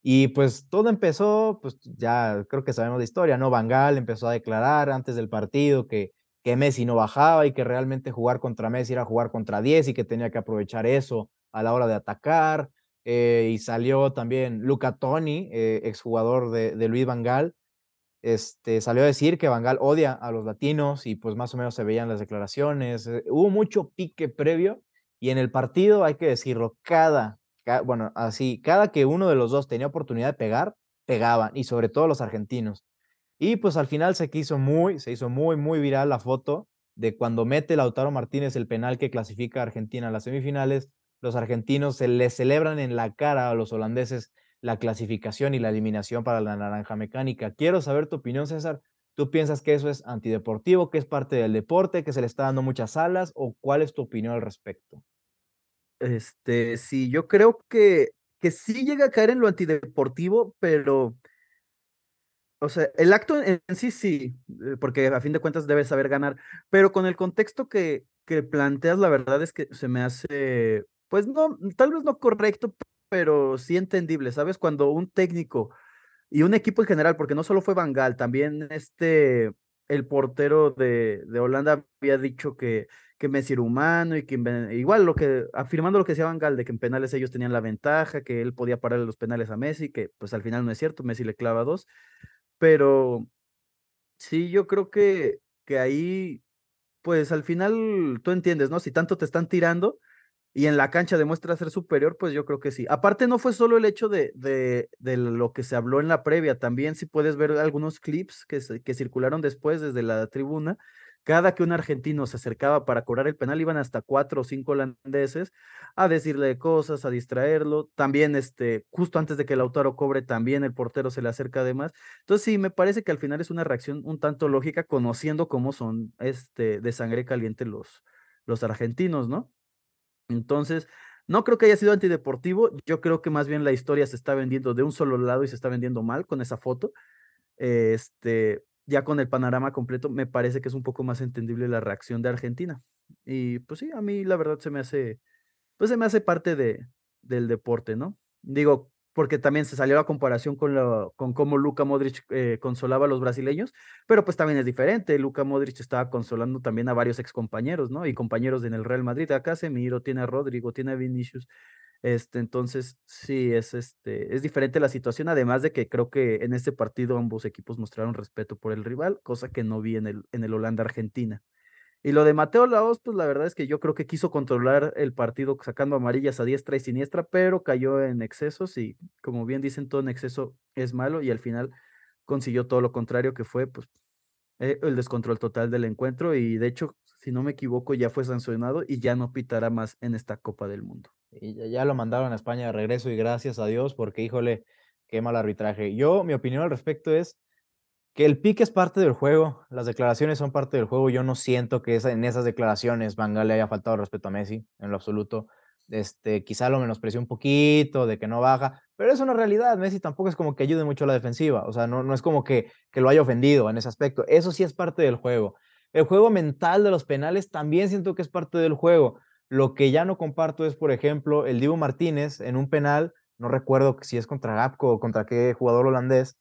Y 0.04 0.28
pues 0.30 0.68
todo 0.70 0.90
empezó, 0.90 1.60
pues 1.62 1.80
ya 1.84 2.46
creo 2.50 2.64
que 2.66 2.74
sabemos 2.74 2.98
la 2.98 3.06
historia, 3.06 3.38
¿no? 3.38 3.50
Bangal 3.50 3.98
empezó 3.98 4.28
a 4.28 4.34
declarar 4.34 4.90
antes 4.90 5.16
del 5.16 5.30
partido 5.30 5.88
que, 5.88 6.12
que 6.44 6.58
Messi 6.58 6.86
no 6.86 6.96
bajaba 6.96 7.46
y 7.48 7.54
que 7.54 7.64
realmente 7.64 8.12
jugar 8.12 8.40
contra 8.42 8.70
Messi 8.70 8.94
era 8.94 9.06
jugar 9.06 9.32
contra 9.32 9.62
10 9.62 9.88
y 9.88 9.94
que 9.94 10.04
tenía 10.04 10.30
que 10.30 10.38
aprovechar 10.38 10.86
eso 10.86 11.30
a 11.54 11.64
la 11.64 11.74
hora 11.74 11.88
de 11.88 11.94
atacar. 11.94 12.70
Eh, 13.06 13.52
y 13.54 13.58
salió 13.60 14.14
también 14.14 14.60
Luca 14.62 14.98
Toni, 14.98 15.50
eh, 15.54 15.82
exjugador 15.86 16.52
de, 16.52 16.76
de 16.76 16.88
Luis 16.88 17.06
Vangal, 17.06 17.54
este, 18.24 18.80
salió 18.80 19.04
a 19.04 19.06
decir 19.06 19.38
que 19.38 19.50
Vangal 19.50 19.78
odia 19.82 20.14
a 20.14 20.32
los 20.32 20.46
latinos 20.46 21.06
y 21.06 21.16
pues 21.16 21.36
más 21.36 21.54
o 21.54 21.58
menos 21.58 21.76
se 21.76 21.84
veían 21.84 22.08
las 22.08 22.20
declaraciones. 22.22 23.06
Eh, 23.06 23.24
hubo 23.30 23.50
mucho 23.50 23.90
pique 23.90 24.30
previo 24.30 24.82
y 25.20 25.30
en 25.30 25.38
el 25.38 25.52
partido, 25.52 26.06
hay 26.06 26.16
que 26.16 26.28
decirlo, 26.28 26.78
cada 26.84 27.40
bueno, 27.86 28.12
así, 28.16 28.62
cada 28.62 28.92
que 28.92 29.06
uno 29.06 29.30
de 29.30 29.36
los 29.36 29.52
dos 29.52 29.68
tenía 29.68 29.88
oportunidad 29.88 30.28
de 30.28 30.34
pegar, 30.34 30.76
pegaban, 31.06 31.52
y 31.56 31.66
sobre 31.66 31.90
todo 31.90 32.08
los 32.08 32.22
argentinos. 32.22 32.84
Y 33.40 33.58
pues 33.58 33.78
al 33.78 33.88
final 33.88 34.16
se 34.16 34.30
quiso 34.30 34.58
muy, 34.58 35.00
se 35.00 35.12
hizo 35.12 35.30
muy, 35.30 35.56
muy 35.56 35.80
viral 35.80 36.10
la 36.10 36.20
foto 36.20 36.68
de 36.96 37.18
cuando 37.18 37.46
mete 37.46 37.76
Lautaro 37.76 38.12
Martínez 38.12 38.56
el 38.56 38.68
penal 38.68 38.98
que 38.98 39.10
clasifica 39.10 39.60
a 39.60 39.64
Argentina 39.64 40.10
a 40.10 40.12
las 40.12 40.24
semifinales, 40.24 40.90
los 41.22 41.36
argentinos 41.36 41.98
se 41.98 42.08
le 42.08 42.30
celebran 42.30 42.80
en 42.80 42.96
la 42.96 43.14
cara 43.16 43.50
a 43.50 43.56
los 43.56 43.72
holandeses 43.74 44.32
la 44.62 44.78
clasificación 44.78 45.54
y 45.54 45.60
la 45.60 45.70
eliminación 45.70 46.24
para 46.24 46.42
la 46.42 46.56
naranja 46.56 46.96
mecánica. 46.96 47.54
Quiero 47.54 47.82
saber 47.82 48.08
tu 48.08 48.18
opinión, 48.18 48.48
César. 48.48 48.82
¿Tú 49.16 49.30
piensas 49.30 49.62
que 49.62 49.74
eso 49.74 49.90
es 49.90 50.06
antideportivo, 50.06 50.90
que 50.90 50.98
es 50.98 51.06
parte 51.06 51.36
del 51.36 51.54
deporte, 51.54 52.04
que 52.04 52.14
se 52.14 52.22
le 52.22 52.28
está 52.28 52.44
dando 52.44 52.62
muchas 52.62 52.98
alas 52.98 53.32
o 53.36 53.56
cuál 53.60 53.82
es 53.82 53.94
tu 53.94 54.02
opinión 54.04 54.34
al 54.34 54.42
respecto? 54.42 55.04
Este, 56.00 56.78
sí, 56.78 57.10
yo 57.10 57.28
creo 57.28 57.60
que, 57.70 58.10
que 58.42 58.52
sí 58.52 58.86
llega 58.86 59.06
a 59.06 59.12
caer 59.12 59.30
en 59.32 59.40
lo 59.40 59.48
antideportivo, 59.48 60.56
pero, 60.60 61.16
o 62.60 62.70
sea, 62.70 62.90
el 62.96 63.12
acto 63.14 63.42
en, 63.42 63.62
sí, 63.76 63.92
sí, 63.92 64.36
eh, 64.66 64.78
porque 64.80 65.08
a 65.08 65.22
fin 65.22 65.34
de 65.34 65.40
cuentas 65.40 65.68
debes 65.68 65.88
saber 65.90 66.08
ganar, 66.10 66.38
pero 66.70 66.92
con 66.92 67.06
el 67.06 67.16
contexto 67.16 67.68
que, 67.68 68.06
que 68.26 68.42
planteas, 68.44 68.98
la 69.00 69.10
verdad 69.10 69.42
es 69.44 69.52
que 69.54 69.68
se 69.72 69.88
me 69.88 70.02
hace, 70.02 70.86
pues 71.10 71.28
no, 71.28 71.58
tal 71.76 71.92
vez 71.92 72.04
no 72.04 72.18
correcto, 72.20 72.74
pero 73.10 73.58
sí 73.58 73.76
entendible, 73.78 74.32
¿sabes? 74.32 74.58
Cuando 74.58 74.90
un 74.92 75.10
técnico 75.10 75.72
y 76.30 76.44
un 76.44 76.54
equipo 76.54 76.84
en 76.84 76.88
general, 76.90 77.18
porque 77.18 77.36
no 77.36 77.44
solo 77.44 77.62
fue 77.62 77.74
Bangal, 77.76 78.18
también 78.18 78.68
este, 78.72 79.54
el 79.94 80.06
portero 80.06 80.72
de, 80.72 81.24
de 81.26 81.40
Holanda 81.40 81.86
había 82.02 82.18
dicho 82.18 82.56
que 82.58 82.88
que 83.24 83.30
Messi 83.30 83.54
era 83.54 83.62
humano 83.62 84.18
y 84.18 84.26
que 84.26 84.36
igual 84.74 85.06
lo 85.06 85.16
que, 85.16 85.46
afirmando 85.54 85.98
lo 85.98 86.04
que 86.04 86.12
decía 86.12 86.26
Van 86.26 86.40
Gaal, 86.40 86.58
de 86.58 86.66
que 86.66 86.74
en 86.74 86.80
penales 86.80 87.14
ellos 87.14 87.32
tenían 87.32 87.54
la 87.54 87.62
ventaja, 87.62 88.22
que 88.22 88.42
él 88.42 88.54
podía 88.54 88.82
pararle 88.82 89.06
los 89.06 89.16
penales 89.16 89.50
a 89.50 89.56
Messi, 89.56 89.94
que 89.94 90.10
pues 90.18 90.34
al 90.34 90.44
final 90.44 90.66
no 90.66 90.72
es 90.72 90.78
cierto, 90.78 91.04
Messi 91.04 91.24
le 91.24 91.34
clava 91.34 91.64
dos, 91.64 91.88
pero 92.58 93.26
sí, 94.18 94.50
yo 94.50 94.68
creo 94.68 94.90
que, 94.90 95.40
que 95.64 95.80
ahí, 95.80 96.44
pues 97.02 97.32
al 97.32 97.44
final 97.44 98.20
tú 98.24 98.32
entiendes, 98.32 98.70
¿no? 98.70 98.82
Si 98.82 98.92
tanto 98.92 99.18
te 99.18 99.24
están 99.24 99.48
tirando 99.48 100.00
y 100.54 100.68
en 100.68 100.78
la 100.78 100.92
cancha 100.92 101.18
demuestra 101.18 101.58
ser 101.58 101.72
superior, 101.72 102.18
pues 102.20 102.34
yo 102.34 102.46
creo 102.46 102.60
que 102.60 102.72
sí. 102.72 102.86
Aparte 102.90 103.28
no 103.28 103.40
fue 103.40 103.54
solo 103.54 103.78
el 103.78 103.86
hecho 103.86 104.10
de, 104.10 104.32
de, 104.36 104.90
de 105.00 105.18
lo 105.18 105.52
que 105.54 105.64
se 105.64 105.76
habló 105.76 106.00
en 106.00 106.08
la 106.08 106.24
previa, 106.24 106.60
también 106.60 106.96
si 106.96 107.06
puedes 107.06 107.36
ver 107.36 107.52
algunos 107.54 108.00
clips 108.00 108.46
que, 108.46 108.60
que 108.84 108.94
circularon 108.94 109.42
después 109.42 109.82
desde 109.82 110.04
la 110.04 110.28
tribuna, 110.28 110.78
cada 111.24 111.56
que 111.56 111.64
un 111.64 111.72
argentino 111.72 112.28
se 112.28 112.36
acercaba 112.36 112.86
para 112.86 113.04
cobrar 113.06 113.28
el 113.28 113.36
penal, 113.38 113.62
iban 113.62 113.78
hasta 113.78 114.02
cuatro 114.02 114.42
o 114.42 114.44
cinco 114.44 114.74
holandeses 114.74 115.54
a 115.96 116.08
decirle 116.10 116.58
cosas, 116.58 117.06
a 117.06 117.10
distraerlo. 117.10 117.90
También, 117.96 118.36
este, 118.36 118.86
justo 118.92 119.20
antes 119.20 119.38
de 119.38 119.46
que 119.46 119.56
Lautaro 119.56 119.96
cobre, 119.96 120.22
también 120.22 120.64
el 120.66 120.74
portero 120.74 121.12
se 121.12 121.22
le 121.22 121.30
acerca 121.30 121.62
además. 121.62 121.94
Entonces, 122.22 122.44
sí, 122.44 122.58
me 122.58 122.72
parece 122.72 123.04
que 123.04 123.12
al 123.12 123.20
final 123.20 123.40
es 123.42 123.52
una 123.52 123.64
reacción 123.64 124.02
un 124.04 124.20
tanto 124.20 124.50
lógica, 124.50 124.84
conociendo 124.84 125.48
cómo 125.48 125.72
son 125.72 126.14
este, 126.20 126.82
de 126.82 126.92
sangre 126.92 127.24
caliente 127.26 127.66
los, 127.66 128.04
los 128.46 128.62
argentinos, 128.64 129.30
¿no? 129.30 129.50
Entonces, 130.34 130.88
no 131.28 131.44
creo 131.44 131.58
que 131.58 131.68
haya 131.68 131.78
sido 131.78 131.94
antideportivo. 131.94 132.72
Yo 132.86 133.02
creo 133.02 133.22
que 133.22 133.30
más 133.30 133.48
bien 133.48 133.64
la 133.64 133.72
historia 133.72 134.06
se 134.08 134.16
está 134.16 134.36
vendiendo 134.36 134.74
de 134.74 134.84
un 134.84 134.92
solo 134.92 135.18
lado 135.18 135.44
y 135.44 135.48
se 135.48 135.56
está 135.56 135.70
vendiendo 135.70 136.04
mal 136.04 136.26
con 136.28 136.42
esa 136.42 136.58
foto. 136.58 136.94
Este, 137.58 138.64
ya 138.86 139.04
con 139.04 139.20
el 139.20 139.30
panorama 139.30 139.72
completo, 139.72 140.10
me 140.10 140.28
parece 140.28 140.62
que 140.62 140.70
es 140.70 140.76
un 140.76 140.84
poco 140.84 141.04
más 141.04 141.22
entendible 141.22 141.68
la 141.68 141.80
reacción 141.80 142.22
de 142.22 142.30
Argentina. 142.30 142.82
Y 143.26 143.60
pues 143.60 143.80
sí, 143.80 143.92
a 143.94 144.02
mí 144.02 144.24
la 144.26 144.36
verdad 144.36 144.60
se 144.60 144.70
me 144.70 144.80
hace, 144.80 145.20
pues 145.78 145.90
se 145.90 145.98
me 145.98 146.06
hace 146.06 146.22
parte 146.22 146.56
de, 146.56 146.88
del 147.22 147.48
deporte, 147.48 147.96
¿no? 147.96 148.18
Digo, 148.42 148.92
porque 149.14 149.38
también 149.38 149.66
se 149.66 149.76
salió 149.76 149.96
la 149.96 150.04
comparación 150.06 150.56
con, 150.56 150.74
lo, 150.76 151.14
con 151.16 151.34
cómo 151.34 151.58
Luka 151.58 151.84
Modric 151.86 152.26
eh, 152.30 152.58
consolaba 152.60 153.06
a 153.06 153.08
los 153.08 153.20
brasileños, 153.20 153.74
pero 154.08 154.26
pues 154.26 154.38
también 154.38 154.60
es 154.60 154.66
diferente. 154.66 155.18
Luka 155.20 155.44
Modric 155.44 155.80
estaba 155.80 156.10
consolando 156.10 156.62
también 156.62 156.90
a 156.90 156.94
varios 156.94 157.20
excompañeros, 157.20 157.92
¿no? 157.92 158.06
Y 158.06 158.14
compañeros 158.14 158.64
en 158.66 158.74
el 158.74 158.84
Real 158.84 159.04
Madrid. 159.04 159.32
Acá 159.32 159.56
se 159.56 159.70
miro, 159.70 160.02
tiene 160.02 160.22
a 160.22 160.26
Rodrigo, 160.26 160.74
tiene 160.74 160.92
a 160.92 160.96
Vinicius. 160.96 161.48
Este, 162.04 162.40
entonces, 162.40 162.98
sí, 163.06 163.54
es, 163.54 163.74
este, 163.74 164.36
es 164.36 164.42
diferente 164.42 164.82
la 164.82 164.90
situación, 164.90 165.30
además 165.30 165.62
de 165.62 165.72
que 165.72 165.88
creo 165.88 166.10
que 166.10 166.36
en 166.44 166.54
este 166.54 166.74
partido 166.74 167.18
ambos 167.18 167.46
equipos 167.46 167.80
mostraron 167.80 168.14
respeto 168.14 168.58
por 168.58 168.74
el 168.74 168.84
rival, 168.84 169.22
cosa 169.24 169.50
que 169.50 169.64
no 169.64 169.80
vi 169.80 169.96
en 169.96 170.08
el, 170.08 170.24
en 170.34 170.44
el 170.44 170.54
Holanda-Argentina. 170.54 171.42
Y 172.06 172.12
lo 172.12 172.26
de 172.26 172.34
Mateo 172.34 172.68
Laos, 172.68 173.00
pues 173.02 173.16
la 173.16 173.26
verdad 173.26 173.48
es 173.48 173.56
que 173.56 173.66
yo 173.66 173.80
creo 173.80 173.94
que 173.94 174.06
quiso 174.06 174.30
controlar 174.30 174.94
el 174.98 175.14
partido 175.14 175.58
sacando 175.64 175.96
amarillas 175.96 176.42
a 176.42 176.44
diestra 176.44 176.76
y 176.76 176.82
siniestra, 176.82 177.24
pero 177.24 177.64
cayó 177.64 178.04
en 178.04 178.22
excesos 178.22 178.78
y 178.78 178.98
como 179.22 179.46
bien 179.46 179.62
dicen, 179.62 179.88
todo 179.88 180.02
en 180.02 180.10
exceso 180.10 180.54
es 180.76 180.94
malo 180.94 181.22
y 181.22 181.32
al 181.32 181.40
final 181.40 181.72
consiguió 182.26 182.68
todo 182.68 182.82
lo 182.82 182.92
contrario 182.92 183.34
que 183.34 183.46
fue 183.46 183.68
pues 183.68 183.88
eh, 184.60 184.80
el 184.84 184.98
descontrol 184.98 185.40
total 185.40 185.72
del 185.72 185.86
encuentro 185.86 186.36
y 186.36 186.58
de 186.58 186.68
hecho, 186.68 186.98
si 187.06 187.32
no 187.32 187.42
me 187.42 187.52
equivoco, 187.52 187.94
ya 187.94 188.10
fue 188.10 188.26
sancionado 188.26 188.84
y 188.86 189.00
ya 189.00 189.16
no 189.16 189.32
pitará 189.32 189.70
más 189.70 189.98
en 190.02 190.14
esta 190.14 190.36
Copa 190.36 190.68
del 190.68 190.84
Mundo. 190.84 191.10
Y 191.32 191.70
ya, 191.72 191.86
lo 191.86 191.96
mandaron 191.96 192.34
a 192.34 192.36
España 192.36 192.66
de 192.66 192.74
regreso 192.74 193.10
y 193.10 193.16
gracias 193.16 193.60
a 193.60 193.66
Dios 193.66 193.96
porque, 193.96 194.22
híjole, 194.22 194.66
qué 195.08 195.22
mal 195.22 195.38
arbitraje. 195.38 195.96
Yo, 195.96 196.26
mi 196.26 196.34
opinión 196.34 196.64
al 196.64 196.70
respecto 196.70 197.12
es 197.12 197.38
que 198.14 198.26
el 198.26 198.40
pique 198.40 198.64
es 198.64 198.70
parte 198.70 199.00
del 199.00 199.14
juego, 199.14 199.66
las 199.70 199.86
declaraciones 199.86 200.38
son 200.38 200.52
parte 200.52 200.78
del 200.78 200.86
juego. 200.86 201.10
Yo 201.10 201.24
no 201.24 201.36
siento 201.36 201.82
que 201.82 201.96
en 201.96 202.24
esas 202.26 202.46
declaraciones 202.46 203.16
Van 203.16 203.34
le 203.34 203.54
haya 203.54 203.68
faltado 203.68 203.98
respeto 203.98 204.28
a 204.28 204.32
Messi, 204.32 204.66
en 204.80 204.90
lo 204.90 204.96
absoluto. 204.96 205.48
Este, 205.90 206.44
quizá 206.44 206.70
lo 206.70 206.80
menospreció 206.80 207.20
un 207.20 207.28
poquito, 207.28 208.08
de 208.08 208.18
que 208.18 208.28
no 208.28 208.40
baja, 208.40 208.82
pero 208.96 209.12
es 209.12 209.20
una 209.20 209.34
realidad. 209.34 209.78
Messi 209.78 210.00
tampoco 210.00 210.30
es 210.30 210.36
como 210.36 210.56
que 210.56 210.64
ayude 210.64 210.84
mucho 210.84 211.06
a 211.06 211.08
la 211.08 211.14
defensiva, 211.14 211.64
o 211.66 211.74
sea, 211.74 211.88
no, 211.88 212.04
no 212.04 212.14
es 212.14 212.22
como 212.22 212.44
que, 212.44 212.72
que 212.92 213.02
lo 213.02 213.10
haya 213.10 213.22
ofendido 213.22 213.70
en 213.70 213.78
ese 213.78 213.90
aspecto. 213.90 214.24
Eso 214.28 214.52
sí 214.52 214.64
es 214.64 214.74
parte 214.74 215.02
del 215.02 215.16
juego. 215.16 215.56
El 215.92 216.04
juego 216.06 216.30
mental 216.30 216.84
de 216.84 216.92
los 216.92 217.06
penales 217.06 217.50
también 217.50 217.90
siento 217.90 218.16
que 218.16 218.22
es 218.22 218.30
parte 218.30 218.58
del 218.60 218.74
juego. 218.74 219.20
Lo 219.50 219.74
que 219.74 219.92
ya 219.92 220.06
no 220.06 220.18
comparto 220.18 220.66
es, 220.66 220.76
por 220.76 220.92
ejemplo, 220.92 221.46
el 221.46 221.60
Divo 221.60 221.78
Martínez 221.78 222.42
en 222.42 222.58
un 222.58 222.70
penal, 222.70 223.14
no 223.38 223.48
recuerdo 223.48 223.98
si 224.02 224.18
es 224.18 224.26
contra 224.26 224.56
Gapco 224.56 224.90
o 224.90 225.00
contra 225.00 225.26
qué 225.26 225.54
jugador 225.54 225.88
holandés, 225.88 226.38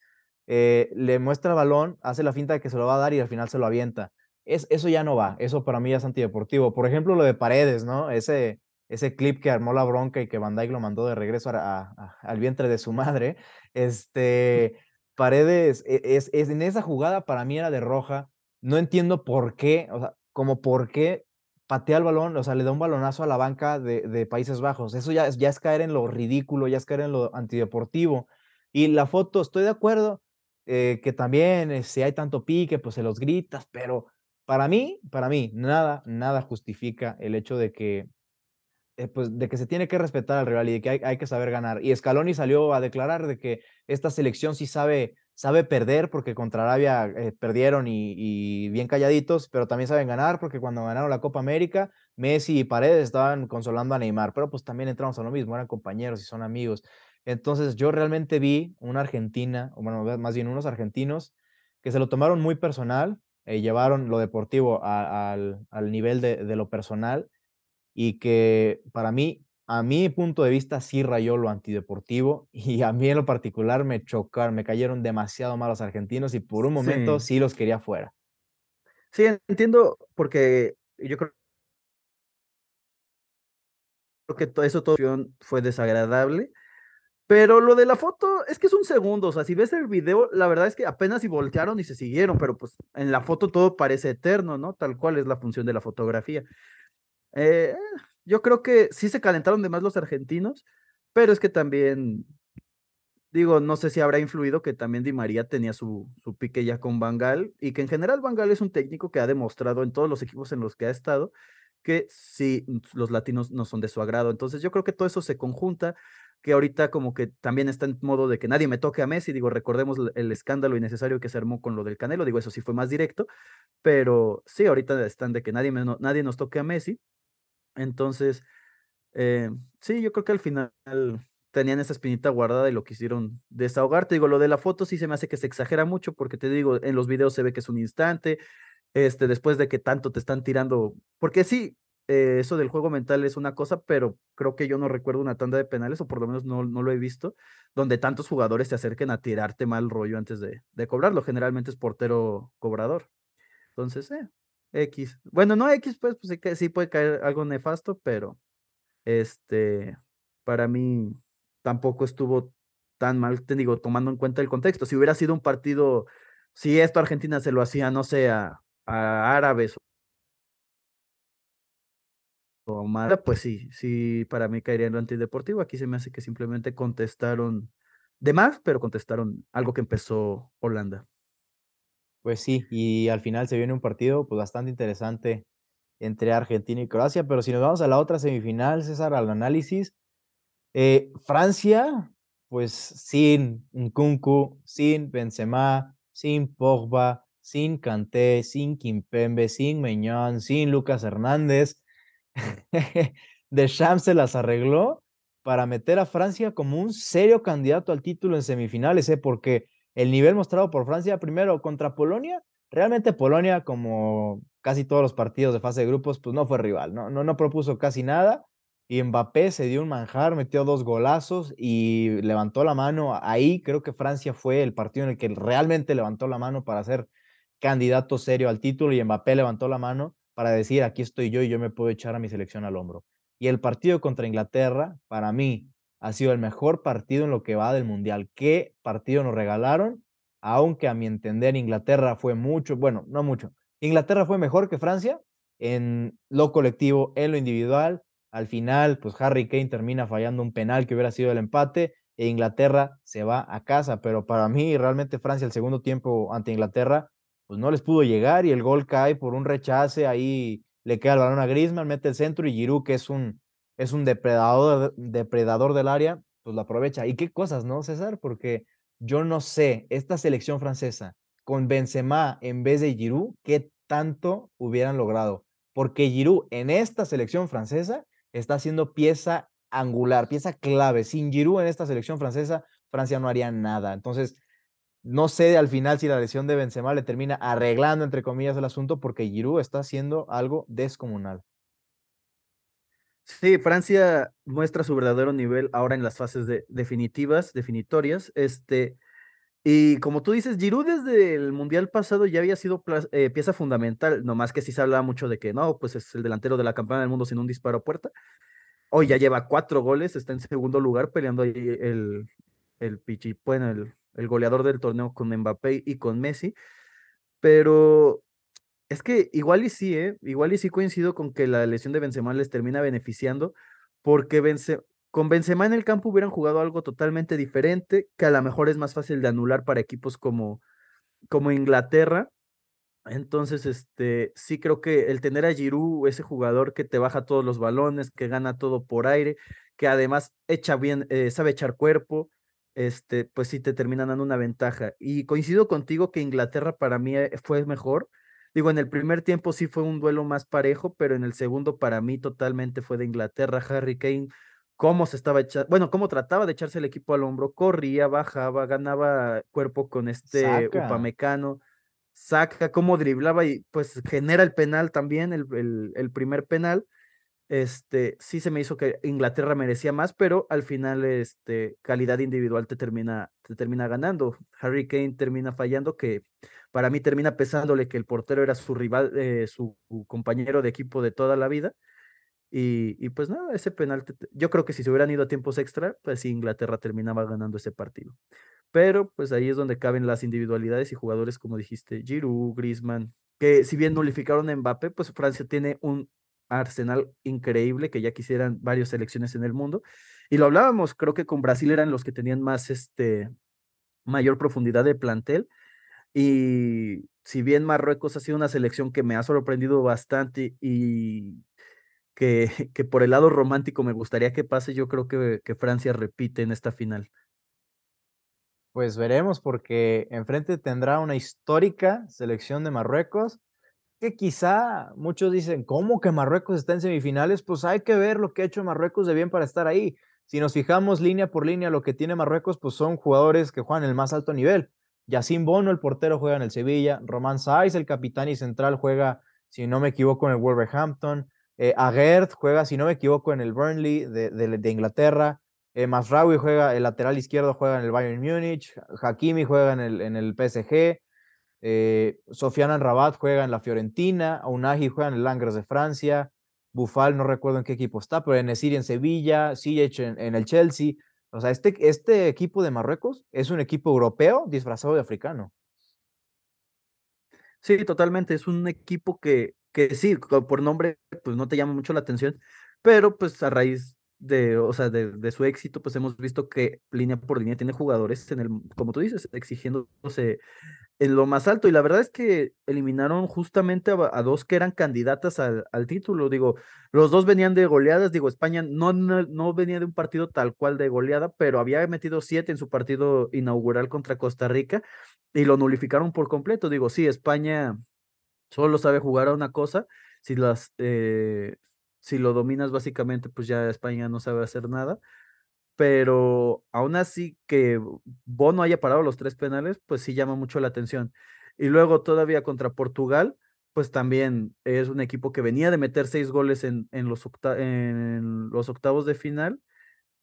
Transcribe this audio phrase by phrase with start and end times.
[0.47, 3.13] eh, le muestra el balón, hace la finta de que se lo va a dar
[3.13, 4.11] y al final se lo avienta.
[4.45, 6.73] Es, eso ya no va, eso para mí es antideportivo.
[6.73, 8.09] Por ejemplo, lo de Paredes, ¿no?
[8.09, 8.59] Ese,
[8.89, 12.39] ese clip que armó la bronca y que Van Dijk lo mandó de regreso al
[12.39, 13.37] vientre de su madre.
[13.75, 14.77] Este,
[15.15, 18.29] Paredes, e, es, en esa jugada para mí era de roja.
[18.61, 21.25] No entiendo por qué, o sea, como por qué
[21.65, 24.93] patea el balón, o sea, le da un balonazo a la banca de, Países Bajos.
[24.93, 28.27] Eso ya, ya es caer en lo ridículo, ya es caer en lo antideportivo.
[28.71, 30.21] Y la foto, estoy de acuerdo
[30.65, 34.07] eh, que también eh, si hay tanto pique, pues se los gritas, pero
[34.45, 38.07] para mí, para mí, nada, nada justifica el hecho de que,
[38.97, 41.27] eh, pues, de que se tiene que respetar al rival y de que hay, que
[41.27, 41.83] saber ganar.
[41.83, 46.63] Y Scaloni salió a declarar de que esta selección sí sabe, sabe perder porque contra
[46.63, 51.39] Arabia perdieron y, y, bien calladitos, pero también saben ganar porque cuando ganaron la Copa
[51.39, 55.55] América, Messi y Paredes estaban consolando a Neymar, pero pues también entramos a lo mismo,
[55.55, 56.83] eran compañeros y son amigos.
[57.25, 61.33] Entonces yo realmente vi una Argentina, o bueno, más bien unos argentinos,
[61.81, 67.29] que se lo tomaron muy personal, eh, llevaron lo deportivo al, nivel de, lo personal
[67.93, 72.91] y que para mí, a mi punto de vista, sí rayó lo antideportivo y a
[72.93, 76.73] mí en lo particular me chocaron, me cayeron demasiado mal los argentinos y por un
[76.73, 78.13] momento sí, los quería fuera.
[79.11, 81.33] Sí, entiendo porque yo creo
[84.37, 84.95] que todo eso todo
[85.41, 86.51] fue desagradable
[87.27, 89.87] pero lo de la foto es que es un segundo, o sea, si ves el
[89.87, 93.21] video, la verdad es que apenas si voltearon y se siguieron, pero pues en la
[93.21, 94.73] foto todo parece eterno, ¿no?
[94.73, 96.43] Tal cual es la función de la fotografía.
[97.33, 97.75] Eh,
[98.25, 100.65] yo creo que sí se calentaron de más los argentinos,
[101.13, 102.25] pero es que también,
[103.31, 106.79] digo, no sé si habrá influido que también Di María tenía su, su pique ya
[106.79, 110.09] con Bangal y que en general Bangal es un técnico que ha demostrado en todos
[110.09, 111.31] los equipos en los que ha estado
[111.83, 114.31] que sí, los latinos no son de su agrado.
[114.31, 115.95] Entonces yo creo que todo eso se conjunta
[116.43, 119.31] que ahorita como que también está en modo de que nadie me toque a Messi,
[119.33, 122.61] digo, recordemos el escándalo innecesario que se armó con lo del Canelo, digo, eso sí
[122.61, 123.27] fue más directo,
[123.81, 126.99] pero sí, ahorita están de que nadie, nadie nos toque a Messi,
[127.75, 128.43] entonces,
[129.13, 129.49] eh,
[129.81, 130.71] sí, yo creo que al final
[131.51, 134.97] tenían esa espinita guardada y lo quisieron desahogar, te digo, lo de la foto sí
[134.97, 137.53] se me hace que se exagera mucho, porque te digo, en los videos se ve
[137.53, 138.39] que es un instante,
[138.93, 143.23] este, después de que tanto te están tirando, porque sí, eh, eso del juego mental
[143.23, 146.19] es una cosa, pero creo que yo no recuerdo una tanda de penales, o por
[146.19, 147.35] lo menos no, no lo he visto,
[147.75, 151.23] donde tantos jugadores se acerquen a tirarte mal rollo antes de, de cobrarlo.
[151.23, 153.09] Generalmente es portero cobrador.
[153.69, 154.29] Entonces, eh,
[154.73, 155.19] X.
[155.25, 158.37] Bueno, no X, pues, pues sí, sí puede caer algo nefasto, pero
[159.05, 159.97] este,
[160.43, 161.15] para mí
[161.61, 162.53] tampoco estuvo
[162.97, 164.85] tan mal, te digo, tomando en cuenta el contexto.
[164.85, 166.05] Si hubiera sido un partido,
[166.53, 169.75] si esto Argentina se lo hacía, no sé, a, a árabes
[173.25, 175.61] pues sí, sí, para mí caería en lo antideportivo.
[175.61, 177.69] Aquí se me hace que simplemente contestaron
[178.19, 181.05] de más, pero contestaron algo que empezó Holanda.
[182.21, 185.45] Pues sí, y al final se viene un partido pues bastante interesante
[185.99, 189.93] entre Argentina y Croacia, pero si nos vamos a la otra semifinal, César, al análisis,
[190.73, 192.11] eh, Francia,
[192.49, 201.03] pues sin Nkunku, sin Benzema, sin Pogba, sin Kanté, sin Kimpembe, sin Meñón, sin Lucas
[201.03, 201.82] Hernández,
[203.49, 205.03] Deschamps se las arregló
[205.43, 209.17] para meter a Francia como un serio candidato al título en semifinales, ¿eh?
[209.17, 212.41] porque el nivel mostrado por Francia primero contra Polonia,
[212.71, 216.93] realmente Polonia, como casi todos los partidos de fase de grupos, pues no fue rival,
[216.93, 218.45] no, no, no propuso casi nada.
[218.87, 223.17] Y Mbappé se dio un manjar, metió dos golazos y levantó la mano.
[223.21, 226.83] Ahí creo que Francia fue el partido en el que realmente levantó la mano para
[226.83, 227.07] ser
[227.59, 231.49] candidato serio al título y Mbappé levantó la mano para decir, aquí estoy yo y
[231.49, 233.03] yo me puedo echar a mi selección al hombro.
[233.39, 235.67] Y el partido contra Inglaterra, para mí,
[235.99, 238.29] ha sido el mejor partido en lo que va del Mundial.
[238.35, 240.03] ¿Qué partido nos regalaron?
[240.41, 243.53] Aunque a mi entender Inglaterra fue mucho, bueno, no mucho.
[243.79, 245.21] Inglaterra fue mejor que Francia
[245.59, 248.01] en lo colectivo, en lo individual.
[248.31, 252.27] Al final, pues Harry Kane termina fallando un penal que hubiera sido el empate e
[252.27, 254.01] Inglaterra se va a casa.
[254.01, 257.09] Pero para mí, realmente Francia el segundo tiempo ante Inglaterra
[257.53, 261.13] pues no les pudo llegar y el gol cae por un rechace, ahí le queda
[261.13, 263.41] el balón a Griezmann, mete el centro y Giroud, que es un,
[263.77, 267.05] es un depredador, depredador del área, pues lo aprovecha.
[267.05, 268.17] ¿Y qué cosas, no, César?
[268.17, 268.65] Porque
[268.97, 271.13] yo no sé, esta selección francesa
[271.43, 275.45] con Benzema en vez de Giroud, ¿qué tanto hubieran logrado?
[275.73, 281.03] Porque Giroud en esta selección francesa está siendo pieza angular, pieza clave.
[281.03, 283.93] Sin Giroud en esta selección francesa, Francia no haría nada.
[283.93, 284.35] Entonces,
[285.03, 288.65] no sé al final si la lesión de Benzema le termina arreglando, entre comillas, el
[288.65, 291.43] asunto, porque Giroud está haciendo algo descomunal.
[293.25, 298.31] Sí, Francia muestra su verdadero nivel ahora en las fases de, definitivas, definitorias.
[298.35, 298.97] Este,
[299.63, 304.25] y como tú dices, Giroud desde el Mundial pasado ya había sido eh, pieza fundamental,
[304.25, 306.73] nomás que sí se hablaba mucho de que no, pues es el delantero de la
[306.73, 308.11] campana del mundo sin un disparo a puerta.
[308.89, 312.29] Hoy ya lleva cuatro goles, está en segundo lugar peleando ahí el,
[312.79, 312.99] el
[313.69, 316.53] el, el goleador del torneo con Mbappé y con Messi,
[317.39, 318.21] pero
[318.89, 320.17] Es que igual y sí, ¿eh?
[320.21, 323.53] Igual y sí coincido con que la lesión de Benzema les termina beneficiando,
[324.03, 324.41] porque
[325.11, 328.77] con Benzema en el campo hubieran jugado algo totalmente diferente, que a lo mejor es
[328.77, 330.61] más fácil de anular para equipos como,
[331.29, 332.29] como Inglaterra.
[333.05, 337.43] Entonces, este, sí creo que el tener a Giroud, ese jugador que te baja todos
[337.43, 339.35] los balones, que gana todo por aire,
[339.77, 342.29] que además echa bien, eh, sabe echar cuerpo,
[342.75, 344.93] este, pues sí te terminan dando una ventaja.
[344.99, 348.09] Y coincido contigo que Inglaterra para mí eh, fue mejor.
[348.53, 351.77] Digo, en el primer tiempo sí fue un duelo más parejo, pero en el segundo
[351.77, 353.63] para mí totalmente fue de Inglaterra.
[353.67, 354.27] Harry Kane,
[354.75, 358.65] cómo se estaba echando, bueno, cómo trataba de echarse el equipo al hombro, corría, bajaba,
[358.65, 361.61] ganaba cuerpo con este Upamecano,
[362.11, 366.85] saca, cómo driblaba y pues genera el penal también, el, el primer penal
[367.49, 372.67] este, sí se me hizo que Inglaterra merecía más, pero al final, este, calidad individual
[372.67, 374.37] te termina, te termina ganando.
[374.59, 376.23] Harry Kane termina fallando, que
[376.71, 379.77] para mí termina pesándole que el portero era su rival, eh, su
[380.07, 381.73] compañero de equipo de toda la vida.
[382.49, 385.57] Y, y pues nada, ese penal, yo creo que si se hubieran ido a tiempos
[385.57, 388.15] extra, pues Inglaterra terminaba ganando ese partido.
[388.71, 393.63] Pero pues ahí es donde caben las individualidades y jugadores, como dijiste, Giroud, Griezmann, que
[393.63, 396.09] si bien nulificaron a Mbappé, pues Francia tiene un
[396.59, 399.81] Arsenal increíble que ya quisieran varias selecciones en el mundo.
[400.29, 403.29] Y lo hablábamos, creo que con Brasil eran los que tenían más, este,
[404.05, 405.47] mayor profundidad de plantel.
[406.13, 411.43] Y si bien Marruecos ha sido una selección que me ha sorprendido bastante y
[412.15, 415.93] que, que por el lado romántico me gustaría que pase, yo creo que, que Francia
[415.93, 417.09] repite en esta final.
[418.71, 423.39] Pues veremos porque enfrente tendrá una histórica selección de Marruecos
[423.99, 427.41] que quizá muchos dicen, ¿cómo que Marruecos está en semifinales?
[427.41, 429.95] Pues hay que ver lo que ha hecho Marruecos de bien para estar ahí.
[430.25, 433.83] Si nos fijamos línea por línea, lo que tiene Marruecos, pues son jugadores que juegan
[433.83, 434.69] el más alto nivel.
[435.07, 436.99] Yacine Bono, el portero, juega en el Sevilla.
[437.03, 441.29] Román Saiz, el capitán y central, juega, si no me equivoco, en el Wolverhampton.
[441.57, 441.75] Eh,
[442.35, 445.41] juega, si no me equivoco, en el Burnley de, de, Inglaterra.
[445.73, 448.73] Eh, Masraoui juega, el lateral izquierdo, juega en el Bayern Múnich.
[449.01, 450.99] Hakimi juega en el, en el PSG.
[451.65, 456.29] Eh, Sofiana Rabat juega en la Fiorentina, Unagi juega en el Langres de Francia,
[456.73, 460.35] Bufal no recuerdo en qué equipo está, pero en Esiri en Sevilla, Ziyech en, en,
[460.35, 460.95] el Chelsea.
[461.29, 465.53] O sea, este, este equipo de Marruecos es un equipo europeo disfrazado de africano.
[467.61, 468.33] Sí, totalmente.
[468.33, 472.41] Es un equipo que, que sí, por nombre, pues no te llama mucho la atención,
[472.81, 476.81] pero pues a raíz de, o sea, de, de, su éxito, pues hemos visto que
[476.91, 480.39] línea por línea tiene jugadores en el, como tú dices, exigiéndose
[480.99, 481.67] en lo más alto.
[481.67, 486.29] Y la verdad es que eliminaron justamente a, dos que eran candidatas al, título.
[486.29, 486.55] Digo,
[486.91, 488.11] los dos venían de goleadas.
[488.11, 492.21] Digo, España no, no, venía de un partido tal cual de goleada, pero había metido
[492.21, 494.83] siete en su partido inaugural contra Costa Rica
[495.33, 496.69] y lo nulificaron por completo.
[496.69, 497.77] Digo, sí, España
[498.51, 499.87] solo sabe jugar a una cosa.
[500.21, 500.73] Si las.
[500.77, 501.57] Eh,
[501.99, 504.99] si lo dominas básicamente, pues ya España no sabe hacer nada
[505.75, 507.79] pero aún así que
[508.25, 511.13] Bono haya parado los tres penales, pues sí llama mucho la atención.
[511.57, 513.37] Y luego todavía contra Portugal,
[513.73, 518.49] pues también es un equipo que venía de meter seis goles en, en, los, en
[518.51, 519.59] los octavos de final.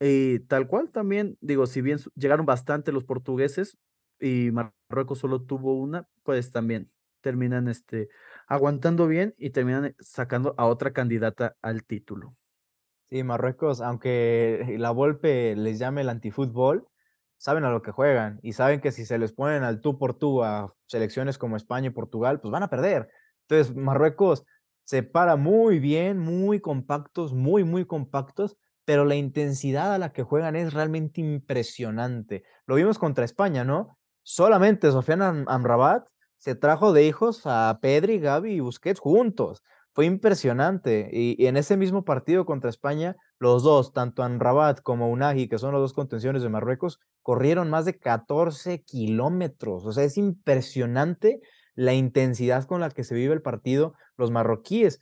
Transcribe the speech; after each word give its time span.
Y 0.00 0.40
tal 0.40 0.66
cual 0.66 0.90
también, 0.90 1.36
digo, 1.40 1.66
si 1.66 1.82
bien 1.82 1.98
llegaron 2.16 2.46
bastante 2.46 2.92
los 2.92 3.04
portugueses 3.04 3.76
y 4.18 4.50
Marruecos 4.52 5.18
solo 5.18 5.42
tuvo 5.42 5.74
una, 5.78 6.08
pues 6.22 6.50
también 6.52 6.90
terminan 7.20 7.68
este, 7.68 8.08
aguantando 8.46 9.06
bien 9.06 9.34
y 9.36 9.50
terminan 9.50 9.94
sacando 10.00 10.54
a 10.58 10.66
otra 10.66 10.92
candidata 10.92 11.56
al 11.62 11.84
título. 11.84 12.34
Sí, 13.10 13.24
Marruecos, 13.24 13.80
aunque 13.80 14.76
la 14.78 14.92
Volpe 14.92 15.56
les 15.56 15.80
llame 15.80 16.02
el 16.02 16.08
antifútbol, 16.08 16.86
saben 17.38 17.64
a 17.64 17.70
lo 17.72 17.82
que 17.82 17.90
juegan 17.90 18.38
y 18.40 18.52
saben 18.52 18.80
que 18.80 18.92
si 18.92 19.04
se 19.04 19.18
les 19.18 19.32
ponen 19.32 19.64
al 19.64 19.80
tú 19.80 19.98
por 19.98 20.14
tú 20.14 20.44
a 20.44 20.74
selecciones 20.86 21.36
como 21.36 21.56
España 21.56 21.88
y 21.88 21.90
Portugal, 21.90 22.40
pues 22.40 22.52
van 22.52 22.62
a 22.62 22.70
perder. 22.70 23.08
Entonces, 23.48 23.74
Marruecos 23.74 24.44
se 24.84 25.02
para 25.02 25.34
muy 25.34 25.80
bien, 25.80 26.18
muy 26.18 26.60
compactos, 26.60 27.34
muy, 27.34 27.64
muy 27.64 27.84
compactos, 27.84 28.56
pero 28.84 29.04
la 29.04 29.16
intensidad 29.16 29.92
a 29.92 29.98
la 29.98 30.12
que 30.12 30.22
juegan 30.22 30.54
es 30.54 30.72
realmente 30.72 31.20
impresionante. 31.20 32.44
Lo 32.66 32.76
vimos 32.76 32.98
contra 33.00 33.24
España, 33.24 33.64
¿no? 33.64 33.98
Solamente 34.22 34.88
Sofiane 34.92 35.44
Amrabat 35.48 36.06
se 36.38 36.54
trajo 36.54 36.92
de 36.92 37.06
hijos 37.06 37.42
a 37.44 37.76
Pedri, 37.82 38.20
Gaby 38.20 38.52
y 38.52 38.60
Busquets 38.60 39.00
juntos 39.00 39.64
fue 39.92 40.06
impresionante. 40.06 41.08
Y, 41.12 41.46
en 41.46 41.56
ese 41.56 41.76
mismo 41.76 42.04
partido 42.04 42.46
contra 42.46 42.70
España, 42.70 43.16
los 43.38 43.62
dos, 43.62 43.92
tanto 43.92 44.22
Anrabat 44.22 44.80
como 44.80 45.10
Unagi, 45.10 45.48
que 45.48 45.58
son 45.58 45.72
los 45.72 45.80
dos 45.80 45.92
contenciones 45.92 46.42
de 46.42 46.48
Marruecos, 46.48 47.00
corrieron 47.22 47.70
más 47.70 47.84
de 47.84 47.98
14 47.98 48.82
kilómetros. 48.82 49.84
O 49.84 49.92
sea, 49.92 50.04
es 50.04 50.16
impresionante 50.16 51.40
la 51.74 51.94
intensidad 51.94 52.64
con 52.64 52.80
la 52.80 52.90
que 52.90 53.04
se 53.04 53.14
vive 53.14 53.34
el 53.34 53.42
partido 53.42 53.94
los 54.16 54.30
marroquíes. 54.30 55.00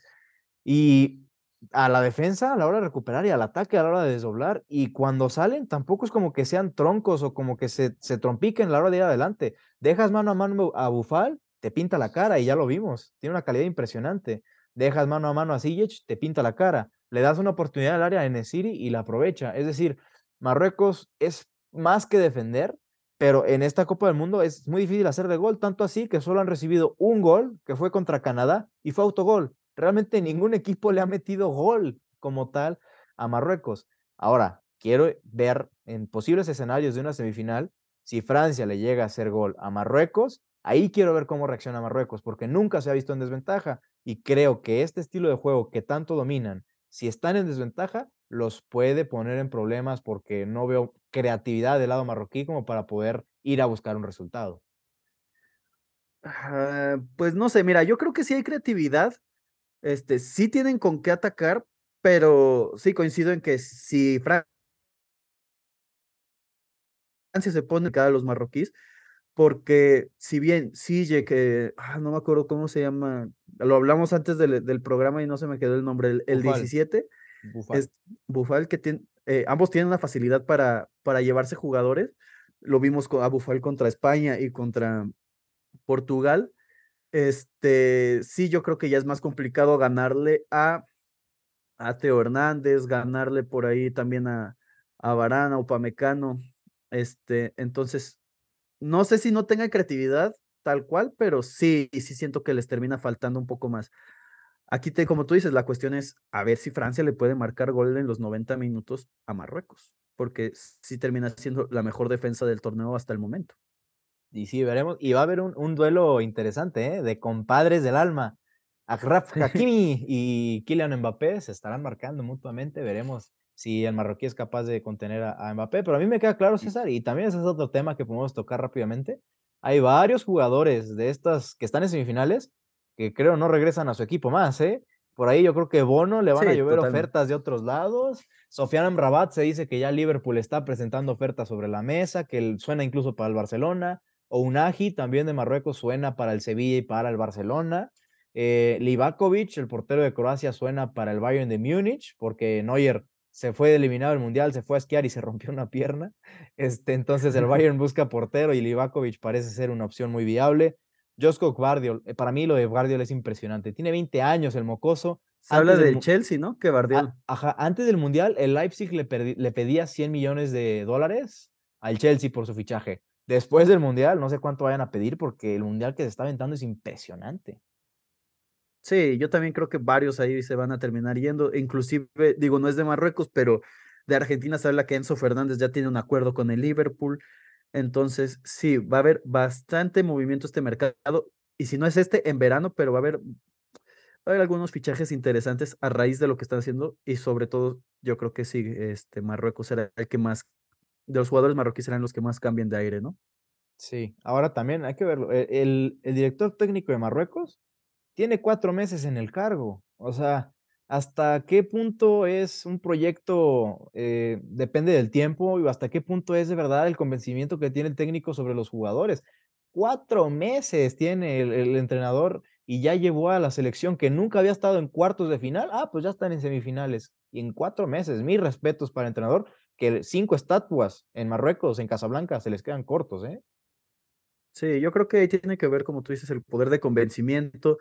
Y 0.65 1.25
a 1.73 1.89
la 1.89 2.01
defensa 2.01 2.53
a 2.53 2.57
la 2.57 2.67
hora 2.67 2.79
de 2.79 2.85
recuperar 2.85 3.27
y 3.27 3.31
al 3.31 3.43
ataque 3.43 3.79
a 3.79 3.83
la 3.83 3.89
hora 3.91 4.03
de 4.05 4.13
desdoblar. 4.13 4.65
Y 4.69 4.93
cuando 4.93 5.29
salen, 5.29 5.67
tampoco 5.67 6.07
es 6.07 6.13
como 6.13 6.33
que 6.33 6.45
sean 6.45 6.73
troncos 6.73 7.23
o 7.23 7.35
como 7.35 7.57
que 7.57 7.69
se, 7.69 7.97
se 8.01 8.19
trompiquen 8.19 8.69
a 8.69 8.73
la 8.73 8.79
hora 8.81 8.91
de 8.91 8.97
ir 8.99 9.03
adelante. 9.03 9.55
Dejas 9.81 10.11
mano 10.11 10.31
a 10.31 10.35
mano 10.35 10.73
a 10.75 10.89
Bufal, 10.89 11.41
te 11.61 11.71
pinta 11.71 11.99
la 11.99 12.13
cara 12.13 12.39
y 12.39 12.45
ya 12.45 12.55
lo 12.55 12.67
vimos. 12.67 13.13
Tiene 13.19 13.35
una 13.35 13.43
calidad 13.43 13.65
impresionante 13.65 14.45
dejas 14.79 15.09
mano 15.09 15.29
a 15.29 15.35
mano 15.35 15.55
a 15.55 15.59
Ziyech, 15.59 16.05
te 16.07 16.17
pinta 16.17 16.43
la 16.43 16.55
cara. 16.55 16.91
Le 17.11 17.21
das 17.21 17.39
una 17.39 17.51
oportunidad 17.51 17.97
al 17.97 18.03
área 18.03 18.25
en 18.25 18.35
Nesiri 18.35 18.71
y 18.71 18.91
la 18.91 19.01
aprovecha. 19.01 19.57
Es 19.57 19.67
decir, 19.67 19.99
Marruecos 20.39 21.11
es 21.19 21.49
más 21.73 22.07
que 22.07 22.19
defender, 22.19 22.79
pero 23.19 23.45
en 23.45 23.63
esta 23.63 23.87
Copa 23.87 24.07
del 24.07 24.15
Mundo 24.15 24.41
es 24.43 24.69
muy 24.69 24.83
difícil 24.83 25.07
hacer 25.09 25.27
de 25.27 25.37
gol, 25.37 25.59
tanto 25.59 25.83
así 25.83 26.07
que 26.07 26.21
solo 26.21 26.41
han 26.41 26.47
recibido 26.47 26.95
un 26.99 27.23
gol, 27.23 27.59
que 27.67 27.75
fue 27.75 27.91
contra 27.91 28.23
Canadá, 28.23 28.69
y 28.85 28.93
fue 28.93 29.05
autogol. 29.05 29.57
Realmente 29.75 30.23
ningún 30.23 30.55
equipo 30.55 30.93
le 30.93 31.01
ha 31.01 31.07
metido 31.07 31.49
gol 31.49 32.01
como 32.21 32.51
tal 32.51 32.79
a 33.17 33.27
Marruecos. 33.27 33.89
Ahora, 34.17 34.63
quiero 34.79 35.13
ver 35.25 35.69
en 35.87 36.07
posibles 36.07 36.49
escenarios 36.49 36.95
de 36.95 37.01
una 37.01 37.13
semifinal, 37.13 37.73
si 38.05 38.23
Francia 38.23 38.65
le 38.65 38.79
llega 38.79 39.03
a 39.03 39.07
hacer 39.07 39.31
gol 39.31 39.57
a 39.59 39.71
Marruecos, 39.71 40.43
Ahí 40.69 40.91
quiero 40.91 41.15
ver 41.15 41.25
cómo 41.25 41.47
reacciona 41.47 41.81
Marruecos, 41.81 42.21
porque 42.21 42.47
nunca 42.47 42.83
se 42.83 42.91
ha 42.91 42.93
visto 42.93 43.15
en 43.15 43.21
desventaja 43.21 43.81
y 44.05 44.23
creo 44.23 44.63
que 44.63 44.83
este 44.83 45.01
estilo 45.01 45.29
de 45.29 45.37
juego 45.37 45.71
que 45.71 45.83
tanto 45.83 46.17
dominan, 46.17 46.65
si 46.89 47.09
están 47.09 47.37
en 47.37 47.47
desventaja, 47.47 48.09
los 48.29 48.63
puede 48.63 49.05
poner 49.05 49.39
en 49.39 49.51
problemas 49.51 50.01
porque 50.03 50.47
no 50.47 50.67
veo 50.67 50.95
creatividad 51.11 51.79
del 51.79 51.91
lado 51.91 52.05
marroquí 52.05 52.45
como 52.47 52.65
para 52.67 52.87
poder 52.87 53.25
ir 53.43 53.63
a 53.63 53.67
buscar 53.67 53.97
un 53.97 54.03
resultado. 54.03 54.63
Pues 57.17 57.35
no 57.35 57.49
sé, 57.49 57.65
mira, 57.65 57.83
yo 57.83 57.97
creo 57.97 58.13
que 58.13 58.25
sí 58.25 58.35
hay 58.35 58.43
creatividad, 58.43 59.15
este, 59.83 60.19
sí 60.19 60.49
tienen 60.49 60.79
con 60.79 61.03
qué 61.03 61.11
atacar, 61.11 61.65
pero 62.03 62.73
sí 62.77 62.95
coincido 62.95 63.33
en 63.33 63.41
que 63.41 63.59
si 63.59 64.19
Francia 64.21 64.47
se 67.41 67.63
pone 67.63 67.93
cada 67.93 68.11
los 68.11 68.25
marroquíes, 68.25 68.73
porque 69.39 70.11
si 70.17 70.41
bien 70.41 70.75
Sille, 70.75 71.25
que 71.25 71.73
ah, 71.77 71.99
no 72.01 72.11
me 72.11 72.17
acuerdo 72.17 72.49
cómo 72.49 72.67
se 72.67 72.81
llama, 72.81 73.31
lo 73.59 73.77
hablamos 73.77 74.13
antes 74.13 74.37
del, 74.37 74.65
del 74.65 74.83
programa 74.83 75.23
y 75.23 75.29
no 75.29 75.37
se 75.37 75.47
me 75.47 75.61
quedó 75.61 75.77
el 75.77 75.85
nombre, 75.85 76.11
el, 76.11 76.25
el 76.27 76.43
17, 76.43 77.07
Bufal. 77.55 77.79
es 77.79 77.93
Bufal, 78.27 78.67
que 78.67 78.79
tiene, 78.79 79.03
eh, 79.27 79.45
ambos 79.47 79.71
tienen 79.71 79.87
una 79.87 79.99
facilidad 79.99 80.45
para, 80.45 80.89
para 81.05 81.23
llevarse 81.23 81.55
jugadores, 81.55 82.11
lo 82.61 82.81
vimos 82.81 83.07
con, 83.07 83.23
a 83.23 83.29
Bufal 83.29 83.61
contra 83.61 83.87
España 83.87 84.41
y 84.41 84.51
contra 84.51 85.09
Portugal. 85.87 86.51
Este, 87.13 88.19
sí, 88.25 88.49
yo 88.49 88.65
creo 88.65 88.77
que 88.77 88.89
ya 88.89 88.99
es 88.99 89.05
más 89.05 89.21
complicado 89.21 89.79
ganarle 89.79 90.47
a, 90.51 90.85
a 91.79 91.97
Teo 91.97 92.21
Hernández, 92.21 92.87
ganarle 92.89 93.45
por 93.45 93.67
ahí 93.67 93.93
también 93.93 94.27
a, 94.27 94.57
a 94.99 95.15
Varana 95.15 95.59
o 95.59 95.67
Pamecano. 95.69 96.41
Este, 96.91 97.55
entonces, 97.57 98.18
no 98.81 99.05
sé 99.05 99.19
si 99.19 99.33
no 99.33 99.47
tenga 99.47 99.69
creatividad 99.69 100.35
tal 100.63 100.87
cual, 100.87 101.13
pero 101.17 101.43
sí, 101.43 101.89
sí 101.93 102.15
siento 102.15 102.43
que 102.43 102.55
les 102.55 102.67
termina 102.67 102.99
faltando 102.99 103.41
un 103.41 103.47
poco 103.47 103.69
más. 103.69 103.91
Aquí, 104.71 104.91
te, 104.91 105.07
como 105.07 105.25
tú 105.25 105.35
dices, 105.35 105.53
la 105.53 105.65
cuestión 105.65 105.95
es 105.95 106.17
a 106.31 106.45
ver 106.45 106.59
si 106.59 106.71
Francia 106.71 107.03
le 107.03 107.15
puede 107.15 107.35
marcar 107.35 107.73
gol 107.73 107.97
en 107.97 108.07
los 108.07 108.21
90 108.21 108.57
minutos 108.59 109.09
a 109.27 109.33
Marruecos, 109.33 109.97
porque 110.15 110.53
sí 110.55 110.99
termina 110.99 111.31
siendo 111.31 111.69
la 111.71 111.83
mejor 111.83 112.11
defensa 112.11 112.45
del 112.45 112.61
torneo 112.61 112.95
hasta 112.95 113.15
el 113.15 113.19
momento. 113.19 113.55
Y 114.31 114.47
sí, 114.47 114.63
veremos. 114.63 114.99
Y 115.01 115.15
va 115.15 115.21
a 115.21 115.23
haber 115.23 115.41
un, 115.41 115.55
un 115.57 115.75
duelo 115.75 116.21
interesante, 116.21 116.97
¿eh? 116.97 117.03
De 117.03 117.19
compadres 117.19 117.83
del 117.83 117.97
alma. 117.97 118.37
Agraf 118.87 119.33
Hakimi 119.37 120.05
y 120.07 120.65
Kylian 120.67 120.99
Mbappé 120.99 121.41
se 121.41 121.53
estarán 121.53 121.83
marcando 121.83 122.23
mutuamente. 122.23 122.83
Veremos 122.83 123.33
si 123.59 123.85
el 123.85 123.93
marroquí 123.93 124.25
es 124.25 124.37
capaz 124.37 124.63
de 124.63 124.83
contener 124.83 125.21
a, 125.25 125.53
Mbappé, 125.53 125.83
pero 125.83 125.97
a 125.97 125.99
mí 125.99 126.07
me 126.07 126.21
queda 126.21 126.37
claro, 126.37 126.59
César, 126.59 126.89
y 126.89 127.01
también 127.01 127.27
ese 127.27 127.39
es 127.39 127.43
otro 127.43 127.71
tema 127.71 127.97
que 127.97 128.07
podemos 128.07 128.33
tocar 128.33 128.61
rápidamente. 128.61 129.21
Hay 129.61 129.81
varios 129.81 130.23
jugadores 130.23 130.95
de 130.95 131.11
estas 131.11 131.57
que 131.57 131.65
están 131.65 131.83
en 131.83 131.89
semifinales 131.89 132.53
que 132.97 133.13
creo 133.13 133.37
no 133.37 133.49
regresan 133.49 133.89
a 133.89 133.95
su 133.95 134.05
equipo 134.05 134.31
más, 134.31 134.61
¿eh? 134.61 134.85
Por 135.15 135.29
ahí 135.29 135.43
yo 135.43 135.55
creo 135.55 135.69
que 135.69 135.83
Bono 135.83 136.23
le 136.23 136.33
van 136.33 136.47
a 136.47 136.55
llover 136.55 136.79
ofertas 136.79 137.27
de 137.27 137.35
otros 137.35 137.65
lados. 137.65 138.21
Sofian 138.49 138.85
Amrabat 138.85 139.33
se 139.33 139.43
dice 139.43 139.67
que 139.67 139.81
ya 139.81 139.91
Liverpool 139.91 140.39
está 140.39 140.65
presentando 140.65 141.11
ofertas 141.11 141.49
sobre 141.49 141.67
la 141.67 141.83
mesa, 141.83 142.23
que 142.29 142.55
suena 142.59 142.85
incluso 142.85 143.17
para 143.17 143.27
el 143.27 143.35
Barcelona. 143.35 144.03
O 144.29 144.39
Unagi 144.39 144.93
también 144.93 145.27
de 145.27 145.33
Marruecos 145.33 145.79
suena 145.79 146.15
para 146.15 146.33
el 146.33 146.43
Sevilla 146.43 146.77
y 146.77 146.83
para 146.83 147.11
el 147.11 147.17
Barcelona. 147.17 147.91
Eh, 148.35 148.79
Livakovic, 148.81 149.59
el 149.59 149.67
portero 149.67 150.03
de 150.03 150.15
Croacia, 150.15 150.53
suena 150.53 150.93
para 150.93 151.11
el 151.11 151.19
Bayern 151.19 151.49
de 151.49 151.59
Múnich, 151.59 152.15
porque 152.19 152.63
Neuer 152.63 153.05
se 153.39 153.53
fue 153.53 153.73
eliminado 153.77 154.11
del 154.11 154.21
Mundial, 154.21 154.53
se 154.53 154.63
fue 154.63 154.77
a 154.77 154.79
esquiar 154.79 155.07
y 155.07 155.11
se 155.11 155.21
rompió 155.21 155.53
una 155.53 155.71
pierna. 155.71 156.13
Este, 156.57 156.95
entonces 156.95 157.37
el 157.37 157.47
Bayern 157.47 157.79
busca 157.79 158.09
portero 158.09 158.53
y 158.53 158.61
Livakovic 158.61 159.21
parece 159.21 159.51
ser 159.51 159.71
una 159.71 159.85
opción 159.85 160.11
muy 160.11 160.25
viable. 160.25 160.77
Josko 161.21 161.53
Guardiol, 161.53 162.03
eh, 162.05 162.15
para 162.15 162.33
mí 162.33 162.49
lo 162.49 162.57
de 162.57 162.67
Guardiol 162.67 163.01
es 163.01 163.13
impresionante. 163.13 163.73
Tiene 163.73 163.93
20 163.93 164.23
años 164.23 164.57
el 164.57 164.65
mocoso. 164.65 165.21
Se 165.39 165.55
habla 165.55 165.77
del, 165.77 166.01
Chelsea, 166.01 166.37
¿no? 166.37 166.59
Que 166.59 166.71
Guardiol. 166.71 167.15
Ajá, 167.29 167.55
antes 167.57 167.87
del 167.87 167.97
Mundial, 167.97 168.35
el 168.39 168.55
Leipzig 168.55 168.93
le, 168.93 169.07
le 169.37 169.53
pedía 169.53 169.87
100 169.87 170.11
millones 170.11 170.51
de 170.51 170.85
dólares 170.85 171.53
al 171.79 171.97
Chelsea 171.99 172.31
por 172.31 172.45
su 172.45 172.55
fichaje. 172.55 173.03
Después 173.29 173.69
del 173.69 173.79
Mundial, 173.79 174.19
no 174.19 174.31
sé 174.31 174.41
cuánto 174.41 174.65
vayan 174.65 174.81
a 174.81 174.91
pedir 174.91 175.17
porque 175.17 175.55
el 175.55 175.63
Mundial 175.63 175.95
que 175.95 176.03
se 176.03 176.09
está 176.09 176.25
aventando 176.25 176.57
es 176.57 176.63
impresionante. 176.63 177.61
Sí, 178.89 179.19
yo 179.19 179.29
también 179.29 179.53
creo 179.53 179.69
que 179.69 179.77
varios 179.77 180.19
ahí 180.19 180.43
se 180.43 180.57
van 180.57 180.73
a 180.73 180.79
terminar 180.79 181.19
yendo. 181.19 181.55
Inclusive, 181.55 182.09
digo, 182.39 182.59
no 182.59 182.69
es 182.69 182.77
de 182.77 182.85
Marruecos, 182.85 183.29
pero 183.31 183.61
de 184.07 184.17
Argentina 184.17 184.57
se 184.57 184.67
habla 184.69 184.87
que 184.87 184.95
Enzo 184.95 185.15
Fernández 185.15 185.59
ya 185.59 185.71
tiene 185.71 185.89
un 185.89 185.99
acuerdo 185.99 186.33
con 186.33 186.51
el 186.51 186.63
Liverpool. 186.63 187.19
Entonces, 187.75 188.41
sí, 188.45 188.79
va 188.79 188.97
a 188.97 189.01
haber 189.01 189.21
bastante 189.27 190.03
movimiento 190.03 190.47
este 190.47 190.63
mercado. 190.63 191.31
Y 191.59 191.67
si 191.67 191.77
no 191.77 191.85
es 191.85 191.99
este, 191.99 192.31
en 192.31 192.39
verano, 192.39 192.73
pero 192.73 192.91
va 192.91 193.01
a 193.01 193.03
haber, 193.03 193.19
va 193.19 193.21
a 194.25 194.31
haber 194.31 194.41
algunos 194.41 194.71
fichajes 194.71 195.13
interesantes 195.13 195.77
a 195.83 195.91
raíz 195.91 196.19
de 196.19 196.27
lo 196.27 196.39
que 196.39 196.45
están 196.45 196.61
haciendo. 196.61 196.97
Y 197.05 197.17
sobre 197.17 197.47
todo, 197.47 197.83
yo 198.01 198.17
creo 198.17 198.33
que 198.33 198.47
sí, 198.47 198.65
este 198.75 199.21
Marruecos 199.21 199.67
será 199.67 199.93
el 199.97 200.09
que 200.09 200.17
más, 200.17 200.47
de 201.07 201.19
los 201.19 201.29
jugadores 201.29 201.55
marroquíes 201.57 201.85
serán 201.85 202.01
los 202.01 202.15
que 202.15 202.23
más 202.23 202.41
cambien 202.41 202.71
de 202.71 202.79
aire, 202.79 203.03
¿no? 203.03 203.19
Sí, 203.77 204.17
ahora 204.25 204.55
también 204.55 204.87
hay 204.87 204.95
que 204.95 205.05
verlo. 205.05 205.31
E, 205.31 205.47
el, 205.61 205.99
el 206.05 206.15
director 206.15 206.57
técnico 206.57 206.93
de 206.93 206.97
Marruecos 206.97 207.61
tiene 208.19 208.41
cuatro 208.41 208.73
meses 208.73 209.05
en 209.05 209.17
el 209.17 209.31
cargo. 209.31 209.85
O 209.97 210.13
sea, 210.13 210.53
¿hasta 210.89 211.45
qué 211.47 211.63
punto 211.63 212.27
es 212.27 212.67
un 212.67 212.81
proyecto, 212.81 213.93
eh, 213.95 214.41
depende 214.43 214.91
del 214.93 215.13
tiempo, 215.13 215.61
y 215.61 215.69
hasta 215.69 215.89
qué 215.89 216.01
punto 216.01 216.35
es 216.35 216.49
de 216.49 216.57
verdad 216.57 216.89
el 216.89 216.97
convencimiento 216.97 217.61
que 217.61 217.71
tiene 217.71 217.91
el 217.91 217.95
técnico 217.95 218.35
sobre 218.35 218.57
los 218.57 218.71
jugadores? 218.71 219.23
Cuatro 219.71 220.31
meses 220.31 220.97
tiene 220.97 221.43
el, 221.43 221.77
entrenador 221.77 222.43
y 222.67 222.83
ya 222.83 222.97
llevó 222.97 223.31
a 223.31 223.39
la 223.39 223.53
selección 223.53 223.97
que 223.97 224.11
nunca 224.11 224.41
había 224.41 224.51
estado 224.51 224.81
en 224.81 224.89
cuartos 224.89 225.31
de 225.31 225.39
final. 225.39 225.69
Ah, 225.71 225.91
pues 225.93 226.03
ya 226.03 226.11
están 226.11 226.33
en 226.33 226.41
semifinales. 226.41 227.13
Y 227.31 227.39
en 227.39 227.53
cuatro 227.53 227.87
meses, 227.87 228.25
mis 228.25 228.41
respetos 228.41 228.91
para 228.91 229.07
el 229.07 229.11
entrenador, 229.11 229.47
que 229.77 230.03
cinco 230.03 230.35
estatuas 230.35 231.07
en 231.15 231.29
Marruecos, 231.29 231.79
en 231.79 231.87
Casablanca, 231.87 232.41
se 232.41 232.51
les 232.51 232.65
quedan 232.65 232.83
cortos, 232.83 233.25
¿eh? 233.25 233.45
Sí, 234.51 234.81
yo 234.81 234.91
creo 234.91 235.07
que 235.07 235.19
ahí 235.19 235.29
tiene 235.29 235.57
que 235.57 235.69
ver, 235.69 235.85
como 235.85 236.03
tú 236.03 236.11
dices, 236.13 236.31
el 236.31 236.43
poder 236.43 236.69
de 236.69 236.81
convencimiento, 236.81 237.79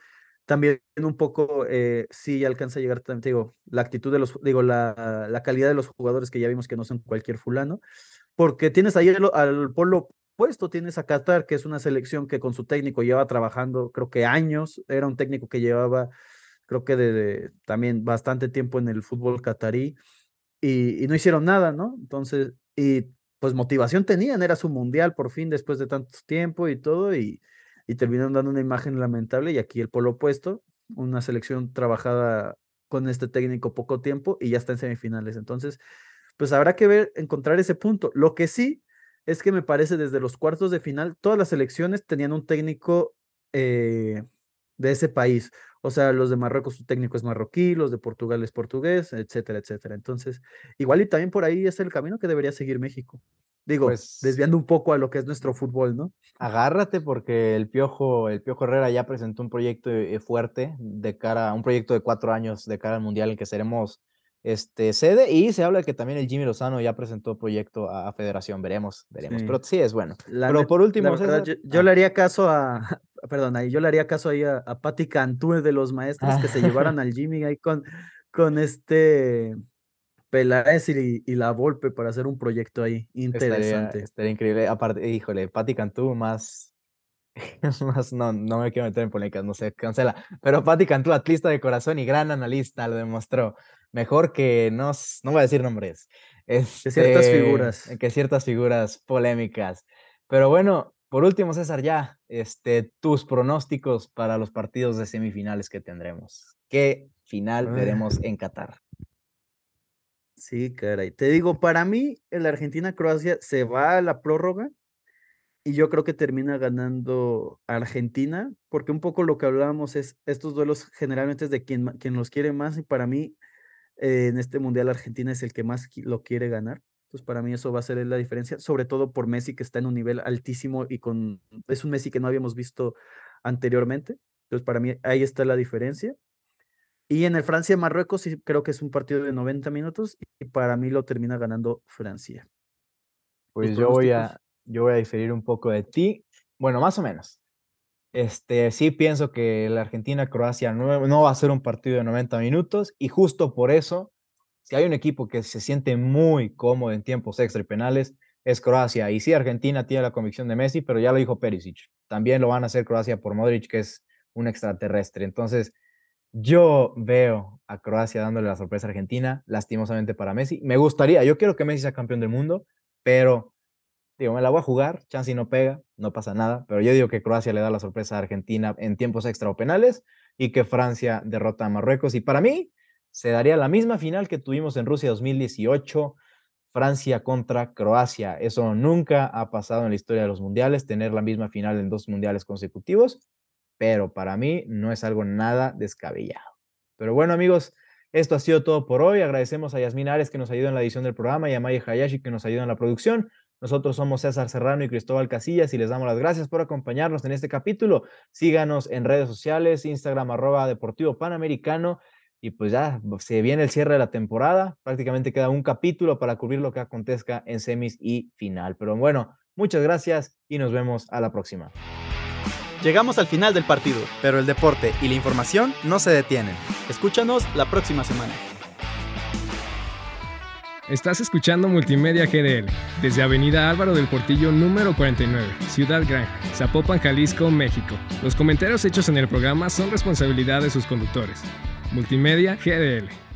también 0.47 0.81
un 0.95 1.17
poco 1.17 1.65
eh, 1.69 2.07
sí 2.09 2.45
alcanza 2.45 2.79
a 2.79 2.81
llegar, 2.81 3.03
digo, 3.21 3.55
la 3.65 3.81
actitud 3.81 4.13
de 4.13 4.17
los, 4.17 4.39
digo, 4.41 4.63
la, 4.63 5.27
la, 5.29 5.43
calidad 5.43 5.67
de 5.67 5.73
los 5.73 5.87
jugadores 5.87 6.31
que 6.31 6.39
ya 6.39 6.47
vimos 6.47 6.69
que 6.69 6.77
no 6.77 6.85
son 6.85 6.99
cualquier 6.99 7.37
fulano, 7.37 7.81
porque 8.33 8.71
tienes 8.71 8.95
ahí 8.95 9.09
al 9.09 9.73
polo 9.73 10.07
opuesto, 10.35 10.69
tienes 10.69 10.97
a 10.97 11.05
Qatar, 11.05 11.45
que 11.45 11.55
es 11.55 11.65
una 11.65 11.79
selección 11.79 12.27
que 12.27 12.39
con 12.39 12.53
su 12.53 12.63
técnico 12.63 13.03
lleva 13.03 13.27
trabajando, 13.27 13.91
creo 13.91 14.09
que 14.09 14.25
años, 14.25 14.81
era 14.87 15.05
un 15.05 15.17
técnico 15.17 15.49
que 15.49 15.59
llevaba, 15.59 16.09
creo 16.65 16.85
que 16.85 16.95
de, 16.95 17.51
también 17.65 18.05
bastante 18.05 18.47
tiempo 18.47 18.79
en 18.79 18.87
el 18.87 19.03
fútbol 19.03 19.41
catarí, 19.41 19.95
y, 20.61 21.03
y 21.03 21.07
no 21.07 21.15
hicieron 21.15 21.43
nada, 21.43 21.73
¿no? 21.73 21.95
Entonces, 21.99 22.53
y 22.73 23.07
pues 23.39 23.53
motivación 23.53 24.05
tenían, 24.05 24.41
era 24.41 24.55
su 24.55 24.69
mundial 24.69 25.13
por 25.13 25.29
fin 25.29 25.49
después 25.49 25.77
de 25.77 25.87
tanto 25.87 26.17
tiempo 26.25 26.69
y 26.69 26.77
todo, 26.77 27.13
y 27.13 27.41
y 27.87 27.95
terminaron 27.95 28.33
dando 28.33 28.51
una 28.51 28.59
imagen 28.59 28.99
lamentable 28.99 29.51
y 29.51 29.57
aquí 29.57 29.81
el 29.81 29.89
polo 29.89 30.11
opuesto, 30.11 30.63
una 30.95 31.21
selección 31.21 31.73
trabajada 31.73 32.57
con 32.89 33.09
este 33.09 33.27
técnico 33.27 33.73
poco 33.73 34.01
tiempo 34.01 34.37
y 34.39 34.49
ya 34.49 34.57
está 34.57 34.73
en 34.73 34.77
semifinales. 34.77 35.37
Entonces, 35.37 35.79
pues 36.37 36.53
habrá 36.53 36.75
que 36.75 36.87
ver, 36.87 37.11
encontrar 37.15 37.59
ese 37.59 37.75
punto. 37.75 38.11
Lo 38.13 38.35
que 38.35 38.47
sí 38.47 38.83
es 39.25 39.43
que 39.43 39.51
me 39.51 39.61
parece 39.63 39.97
desde 39.97 40.19
los 40.19 40.37
cuartos 40.37 40.71
de 40.71 40.79
final, 40.79 41.15
todas 41.19 41.37
las 41.37 41.49
selecciones 41.49 42.05
tenían 42.05 42.33
un 42.33 42.45
técnico 42.45 43.15
eh, 43.53 44.23
de 44.77 44.91
ese 44.91 45.09
país. 45.09 45.51
O 45.81 45.91
sea, 45.91 46.11
los 46.13 46.29
de 46.29 46.37
Marruecos 46.37 46.75
su 46.75 46.85
técnico 46.85 47.17
es 47.17 47.23
marroquí, 47.23 47.75
los 47.75 47.91
de 47.91 47.97
Portugal 47.97 48.43
es 48.43 48.51
portugués, 48.51 49.13
etcétera, 49.13 49.59
etcétera. 49.59 49.95
Entonces, 49.95 50.41
igual 50.77 51.01
y 51.01 51.07
también 51.07 51.31
por 51.31 51.43
ahí 51.43 51.65
es 51.67 51.79
el 51.79 51.89
camino 51.89 52.19
que 52.19 52.27
debería 52.27 52.51
seguir 52.51 52.79
México. 52.79 53.21
Digo, 53.67 53.87
pues, 53.87 54.19
desviando 54.21 54.55
un 54.55 54.65
poco 54.65 54.93
a 54.93 54.97
lo 54.97 55.09
que 55.09 55.17
es 55.19 55.25
nuestro 55.25 55.53
fútbol, 55.53 55.97
¿no? 55.97 56.13
Agárrate 56.39 57.01
porque 57.01 57.57
el 57.57 57.69
Piojo, 57.69 58.29
el 58.29 58.41
Piojo 58.41 58.63
Herrera 58.63 58.89
ya 58.89 59.05
presentó 59.05 59.43
un 59.43 59.49
proyecto 59.49 59.89
eh, 59.89 60.17
fuerte 60.21 60.77
de 60.79 61.17
cara, 61.17 61.53
un 61.53 61.63
proyecto 61.63 61.93
de 61.93 61.99
cuatro 61.99 62.31
años 62.31 62.63
de 62.63 62.79
cara 62.79 62.95
al 62.95 63.01
Mundial 63.01 63.29
en 63.29 63.35
que 63.35 63.45
seremos 63.45 64.01
este, 64.41 64.93
sede 64.93 65.33
y 65.33 65.51
se 65.51 65.65
habla 65.65 65.79
de 65.79 65.83
que 65.83 65.93
también 65.93 66.17
el 66.17 66.27
Jimmy 66.27 66.45
Lozano 66.45 66.79
ya 66.79 66.95
presentó 66.95 67.37
proyecto 67.37 67.89
a, 67.89 68.13
Federación, 68.13 68.61
veremos, 68.61 69.05
veremos, 69.09 69.43
pero 69.43 69.61
sí 69.61 69.79
es 69.79 69.91
bueno. 69.91 70.15
pero 70.25 70.65
por 70.65 70.79
último, 70.79 71.13
yo, 71.63 71.83
le 71.83 71.91
haría 71.91 72.13
caso 72.13 72.49
a, 72.49 73.01
perdón, 73.29 73.57
ahí 73.57 73.69
yo 73.69 73.81
le 73.81 73.89
haría 73.89 74.07
caso 74.07 74.29
ahí 74.29 74.43
a, 74.43 74.59
a 74.59 74.79
Patti 74.79 75.07
Cantú 75.07 75.51
de 75.51 75.73
los 75.73 75.91
maestros 75.91 76.35
que 76.41 76.47
se 76.47 76.61
llevaran 76.61 76.99
al 76.99 77.11
Jimmy 77.11 77.43
ahí 77.43 77.57
con, 77.57 77.83
con 78.31 78.57
este 78.57 79.57
Peláez 80.29 80.89
y, 80.89 81.23
y, 81.25 81.35
la 81.35 81.51
Volpe 81.51 81.91
para 81.91 82.09
hacer 82.09 82.27
un 82.27 82.37
proyecto 82.37 82.83
ahí 82.83 83.07
interesante. 83.13 83.99
Estaría, 83.99 84.31
increíble. 84.31 84.67
Aparte, 84.67 85.07
híjole, 85.07 85.47
Patti 85.47 85.73
Cantú 85.73 86.13
más, 86.15 86.73
más 87.81 88.11
no, 88.13 88.33
no 88.33 88.59
me 88.59 88.71
quiero 88.71 88.87
meter 88.87 89.03
en 89.03 89.09
polémicas, 89.09 89.43
no 89.43 89.53
sé, 89.53 89.71
cancela. 89.73 90.15
Pero 90.41 90.63
Patti 90.63 90.85
Cantú, 90.85 91.13
atlista 91.13 91.49
de 91.49 91.59
corazón 91.59 91.99
y 91.99 92.05
gran 92.05 92.31
analista, 92.31 92.87
lo 92.87 92.95
demostró. 92.95 93.55
Mejor 93.91 94.33
que 94.33 94.69
no, 94.71 94.91
no 95.23 95.31
voy 95.31 95.39
a 95.39 95.43
decir 95.43 95.63
nombres. 95.63 96.09
que 96.45 96.63
ciertas 96.63 97.25
este, 97.25 97.43
figuras. 97.43 97.97
Que 97.99 98.09
ciertas 98.09 98.43
figuras 98.43 99.01
polémicas. 99.05 99.85
Pero 100.27 100.49
bueno, 100.49 100.93
por 101.09 101.23
último, 101.23 101.53
César, 101.53 101.81
ya, 101.81 102.19
este, 102.27 102.91
tus 102.99 103.23
pronósticos 103.23 104.09
para 104.09 104.37
los 104.37 104.51
partidos 104.51 104.97
de 104.97 105.05
semifinales 105.05 105.69
que 105.69 105.79
tendremos. 105.79 106.57
¿Qué 106.67 107.07
final 107.23 107.67
veremos 107.67 108.19
en 108.23 108.35
Qatar? 108.35 108.81
Sí, 110.47 110.73
caray. 110.73 111.11
Te 111.11 111.29
digo, 111.29 111.59
para 111.59 111.83
mí, 111.83 112.15
el 112.31 112.45
Argentina-Croacia 112.45 113.37
se 113.41 113.65
va 113.65 113.97
a 113.97 114.01
la 114.01 114.21
prórroga 114.21 114.69
y 115.65 115.73
yo 115.73 115.89
creo 115.89 116.05
que 116.05 116.13
termina 116.13 116.57
ganando 116.57 117.59
Argentina, 117.67 118.49
porque 118.69 118.93
un 118.93 119.01
poco 119.01 119.23
lo 119.23 119.37
que 119.37 119.45
hablábamos 119.45 119.97
es 119.97 120.17
estos 120.25 120.55
duelos 120.55 120.89
generalmente 120.93 121.43
es 121.45 121.51
de 121.51 121.65
quien, 121.65 121.87
quien 121.99 122.13
los 122.13 122.29
quiere 122.29 122.53
más 122.53 122.77
y 122.77 122.83
para 122.83 123.07
mí 123.07 123.35
eh, 123.97 124.27
en 124.27 124.39
este 124.39 124.59
Mundial 124.59 124.89
Argentina 124.89 125.33
es 125.33 125.43
el 125.43 125.53
que 125.53 125.65
más 125.65 125.89
lo 125.97 126.23
quiere 126.23 126.49
ganar. 126.49 126.81
Entonces, 127.07 127.25
para 127.25 127.41
mí 127.41 127.53
eso 127.53 127.73
va 127.73 127.79
a 127.79 127.83
ser 127.83 127.97
la 128.07 128.17
diferencia, 128.17 128.59
sobre 128.59 128.85
todo 128.85 129.11
por 129.11 129.27
Messi, 129.27 129.55
que 129.55 129.63
está 129.63 129.79
en 129.79 129.87
un 129.87 129.95
nivel 129.95 130.21
altísimo 130.21 130.85
y 130.89 130.99
con 130.99 131.41
es 131.67 131.83
un 131.83 131.91
Messi 131.91 132.11
que 132.11 132.21
no 132.21 132.27
habíamos 132.27 132.55
visto 132.55 132.95
anteriormente. 133.43 134.17
Entonces, 134.45 134.65
para 134.65 134.79
mí 134.79 134.95
ahí 135.03 135.23
está 135.23 135.45
la 135.45 135.57
diferencia. 135.57 136.15
Y 137.09 137.25
en 137.25 137.35
el 137.35 137.43
Francia-Marruecos 137.43 138.21
sí 138.21 138.39
creo 138.41 138.63
que 138.63 138.71
es 138.71 138.81
un 138.81 138.91
partido 138.91 139.23
de 139.23 139.31
90 139.31 139.69
minutos 139.69 140.17
y 140.39 140.45
para 140.45 140.75
mí 140.75 140.89
lo 140.89 141.05
termina 141.05 141.37
ganando 141.37 141.81
Francia. 141.85 142.47
Pues 143.53 143.77
yo 143.77 143.89
voy, 143.89 144.11
a, 144.11 144.39
yo 144.65 144.83
voy 144.83 144.93
a 144.93 144.97
diferir 144.97 145.31
un 145.31 145.43
poco 145.43 145.69
de 145.69 145.83
ti. 145.83 146.25
Bueno, 146.59 146.81
más 146.81 146.99
o 146.99 147.01
menos. 147.01 147.39
Este, 148.13 148.71
sí 148.71 148.91
pienso 148.91 149.31
que 149.31 149.69
la 149.69 149.81
Argentina-Croacia 149.81 150.73
no, 150.73 151.07
no 151.07 151.21
va 151.23 151.31
a 151.31 151.35
ser 151.35 151.51
un 151.51 151.61
partido 151.61 151.97
de 151.97 152.03
90 152.03 152.39
minutos 152.39 152.93
y 152.97 153.07
justo 153.07 153.53
por 153.53 153.71
eso 153.71 154.11
si 154.67 154.75
hay 154.75 154.83
un 154.83 154.91
equipo 154.91 155.29
que 155.29 155.43
se 155.43 155.61
siente 155.61 155.95
muy 155.95 156.53
cómodo 156.53 156.91
en 156.91 157.01
tiempos 157.01 157.39
extra 157.39 157.61
y 157.61 157.63
penales, 157.63 158.15
es 158.43 158.59
Croacia. 158.59 159.09
Y 159.11 159.21
sí, 159.21 159.31
Argentina 159.31 159.87
tiene 159.87 160.03
la 160.03 160.11
convicción 160.11 160.49
de 160.49 160.57
Messi, 160.57 160.81
pero 160.81 160.99
ya 160.99 161.13
lo 161.13 161.19
dijo 161.19 161.39
Perisic. 161.39 161.89
También 162.07 162.41
lo 162.41 162.49
van 162.49 162.63
a 162.63 162.65
hacer 162.65 162.83
Croacia 162.83 163.21
por 163.21 163.33
Modric, 163.33 163.69
que 163.69 163.79
es 163.79 164.03
un 164.33 164.45
extraterrestre. 164.45 165.23
Entonces, 165.23 165.71
yo 166.31 166.93
veo 166.97 167.61
a 167.67 167.79
Croacia 167.79 168.21
dándole 168.21 168.47
la 168.47 168.55
sorpresa 168.55 168.87
a 168.87 168.89
Argentina, 168.89 169.43
lastimosamente 169.45 170.13
para 170.13 170.33
Messi. 170.33 170.61
Me 170.63 170.77
gustaría, 170.77 171.23
yo 171.23 171.37
quiero 171.37 171.55
que 171.55 171.65
Messi 171.65 171.81
sea 171.81 171.93
campeón 171.93 172.19
del 172.19 172.29
mundo, 172.29 172.65
pero 173.03 173.53
digo, 174.17 174.33
me 174.33 174.41
la 174.41 174.49
voy 174.49 174.59
a 174.59 174.63
jugar, 174.63 175.03
chance 175.07 175.31
y 175.31 175.35
no 175.35 175.49
pega, 175.49 175.81
no 175.95 176.11
pasa 176.13 176.33
nada, 176.33 176.65
pero 176.67 176.81
yo 176.81 176.91
digo 176.91 177.07
que 177.07 177.21
Croacia 177.21 177.53
le 177.53 177.61
da 177.61 177.69
la 177.69 177.79
sorpresa 177.79 178.15
a 178.15 178.19
Argentina 178.19 178.75
en 178.77 178.97
tiempos 178.97 179.25
extra 179.25 179.49
o 179.49 179.55
penales 179.55 180.03
y 180.37 180.51
que 180.51 180.65
Francia 180.65 181.21
derrota 181.25 181.65
a 181.65 181.69
Marruecos. 181.69 182.15
Y 182.15 182.21
para 182.21 182.41
mí, 182.41 182.71
se 183.11 183.29
daría 183.29 183.57
la 183.57 183.67
misma 183.67 183.97
final 183.97 184.27
que 184.27 184.37
tuvimos 184.37 184.77
en 184.77 184.85
Rusia 184.85 185.09
2018, 185.09 186.15
Francia 186.71 187.23
contra 187.23 187.73
Croacia. 187.73 188.35
Eso 188.35 188.75
nunca 188.75 189.25
ha 189.25 189.49
pasado 189.49 189.83
en 189.83 189.89
la 189.89 189.95
historia 189.95 190.21
de 190.23 190.27
los 190.27 190.41
mundiales, 190.41 190.85
tener 190.85 191.13
la 191.13 191.21
misma 191.21 191.49
final 191.49 191.79
en 191.79 191.89
dos 191.89 192.07
mundiales 192.07 192.45
consecutivos, 192.45 193.19
pero 193.77 194.13
para 194.13 194.37
mí 194.37 194.63
no 194.67 194.91
es 194.91 195.03
algo 195.03 195.25
nada 195.25 195.73
descabellado. 195.75 196.57
Pero 196.97 197.13
bueno, 197.13 197.33
amigos, 197.33 197.73
esto 198.11 198.35
ha 198.35 198.39
sido 198.39 198.63
todo 198.63 198.85
por 198.85 199.01
hoy. 199.01 199.21
Agradecemos 199.21 199.75
a 199.75 199.79
Yasmin 199.79 200.09
Ares 200.09 200.29
que 200.29 200.37
nos 200.37 200.49
ayuda 200.49 200.69
en 200.69 200.75
la 200.75 200.81
edición 200.81 201.03
del 201.03 201.13
programa 201.13 201.49
y 201.49 201.53
a 201.53 201.59
Maya 201.59 201.83
Hayashi 201.85 202.21
que 202.21 202.31
nos 202.31 202.45
ayuda 202.45 202.63
en 202.63 202.69
la 202.69 202.75
producción. 202.75 203.29
Nosotros 203.59 203.95
somos 203.95 204.21
César 204.21 204.49
Serrano 204.49 204.83
y 204.83 204.89
Cristóbal 204.89 205.27
Casillas 205.27 205.73
y 205.73 205.77
les 205.77 205.89
damos 205.89 206.07
las 206.07 206.17
gracias 206.17 206.47
por 206.47 206.61
acompañarnos 206.61 207.25
en 207.25 207.31
este 207.31 207.49
capítulo. 207.49 208.03
Síganos 208.31 208.89
en 208.89 209.03
redes 209.03 209.27
sociales, 209.27 209.85
Instagram 209.85 210.31
arroba 210.31 210.67
Deportivo 210.67 211.17
Panamericano 211.17 211.99
y 212.39 212.51
pues 212.51 212.71
ya 212.71 213.01
se 213.19 213.41
viene 213.41 213.63
el 213.63 213.69
cierre 213.69 213.93
de 213.93 213.99
la 213.99 214.11
temporada, 214.11 214.77
prácticamente 214.83 215.33
queda 215.33 215.49
un 215.49 215.63
capítulo 215.63 216.19
para 216.19 216.35
cubrir 216.37 216.59
lo 216.59 216.71
que 216.71 216.79
acontezca 216.79 217.43
en 217.47 217.59
semis 217.59 217.97
y 217.99 218.31
final. 218.35 218.75
Pero 218.77 218.95
bueno, 218.95 219.35
muchas 219.55 219.81
gracias 219.81 220.37
y 220.47 220.59
nos 220.59 220.71
vemos 220.71 221.11
a 221.11 221.19
la 221.19 221.31
próxima. 221.31 221.71
Llegamos 222.87 223.17
al 223.17 223.27
final 223.27 223.53
del 223.53 223.65
partido, 223.65 223.99
pero 224.21 224.39
el 224.39 224.45
deporte 224.45 224.93
y 225.01 225.09
la 225.09 225.13
información 225.13 225.73
no 225.83 225.99
se 225.99 226.09
detienen. 226.09 226.55
Escúchanos 226.87 227.43
la 227.53 227.65
próxima 227.65 228.05
semana. 228.05 228.31
Estás 230.87 231.19
escuchando 231.19 231.67
Multimedia 231.67 232.27
GDL 232.27 232.71
desde 233.01 233.23
Avenida 233.23 233.69
Álvaro 233.69 233.93
del 233.93 234.07
Portillo 234.07 234.53
número 234.53 234.95
49, 234.95 235.45
Ciudad 235.67 236.01
Gran, 236.07 236.29
Zapopan, 236.55 236.99
Jalisco, 236.99 237.51
México. 237.51 237.93
Los 238.23 238.35
comentarios 238.35 238.85
hechos 238.85 239.09
en 239.09 239.17
el 239.17 239.27
programa 239.27 239.69
son 239.69 239.91
responsabilidad 239.91 240.61
de 240.61 240.69
sus 240.69 240.85
conductores. 240.85 241.43
Multimedia 241.91 242.55
GDL. 242.55 243.26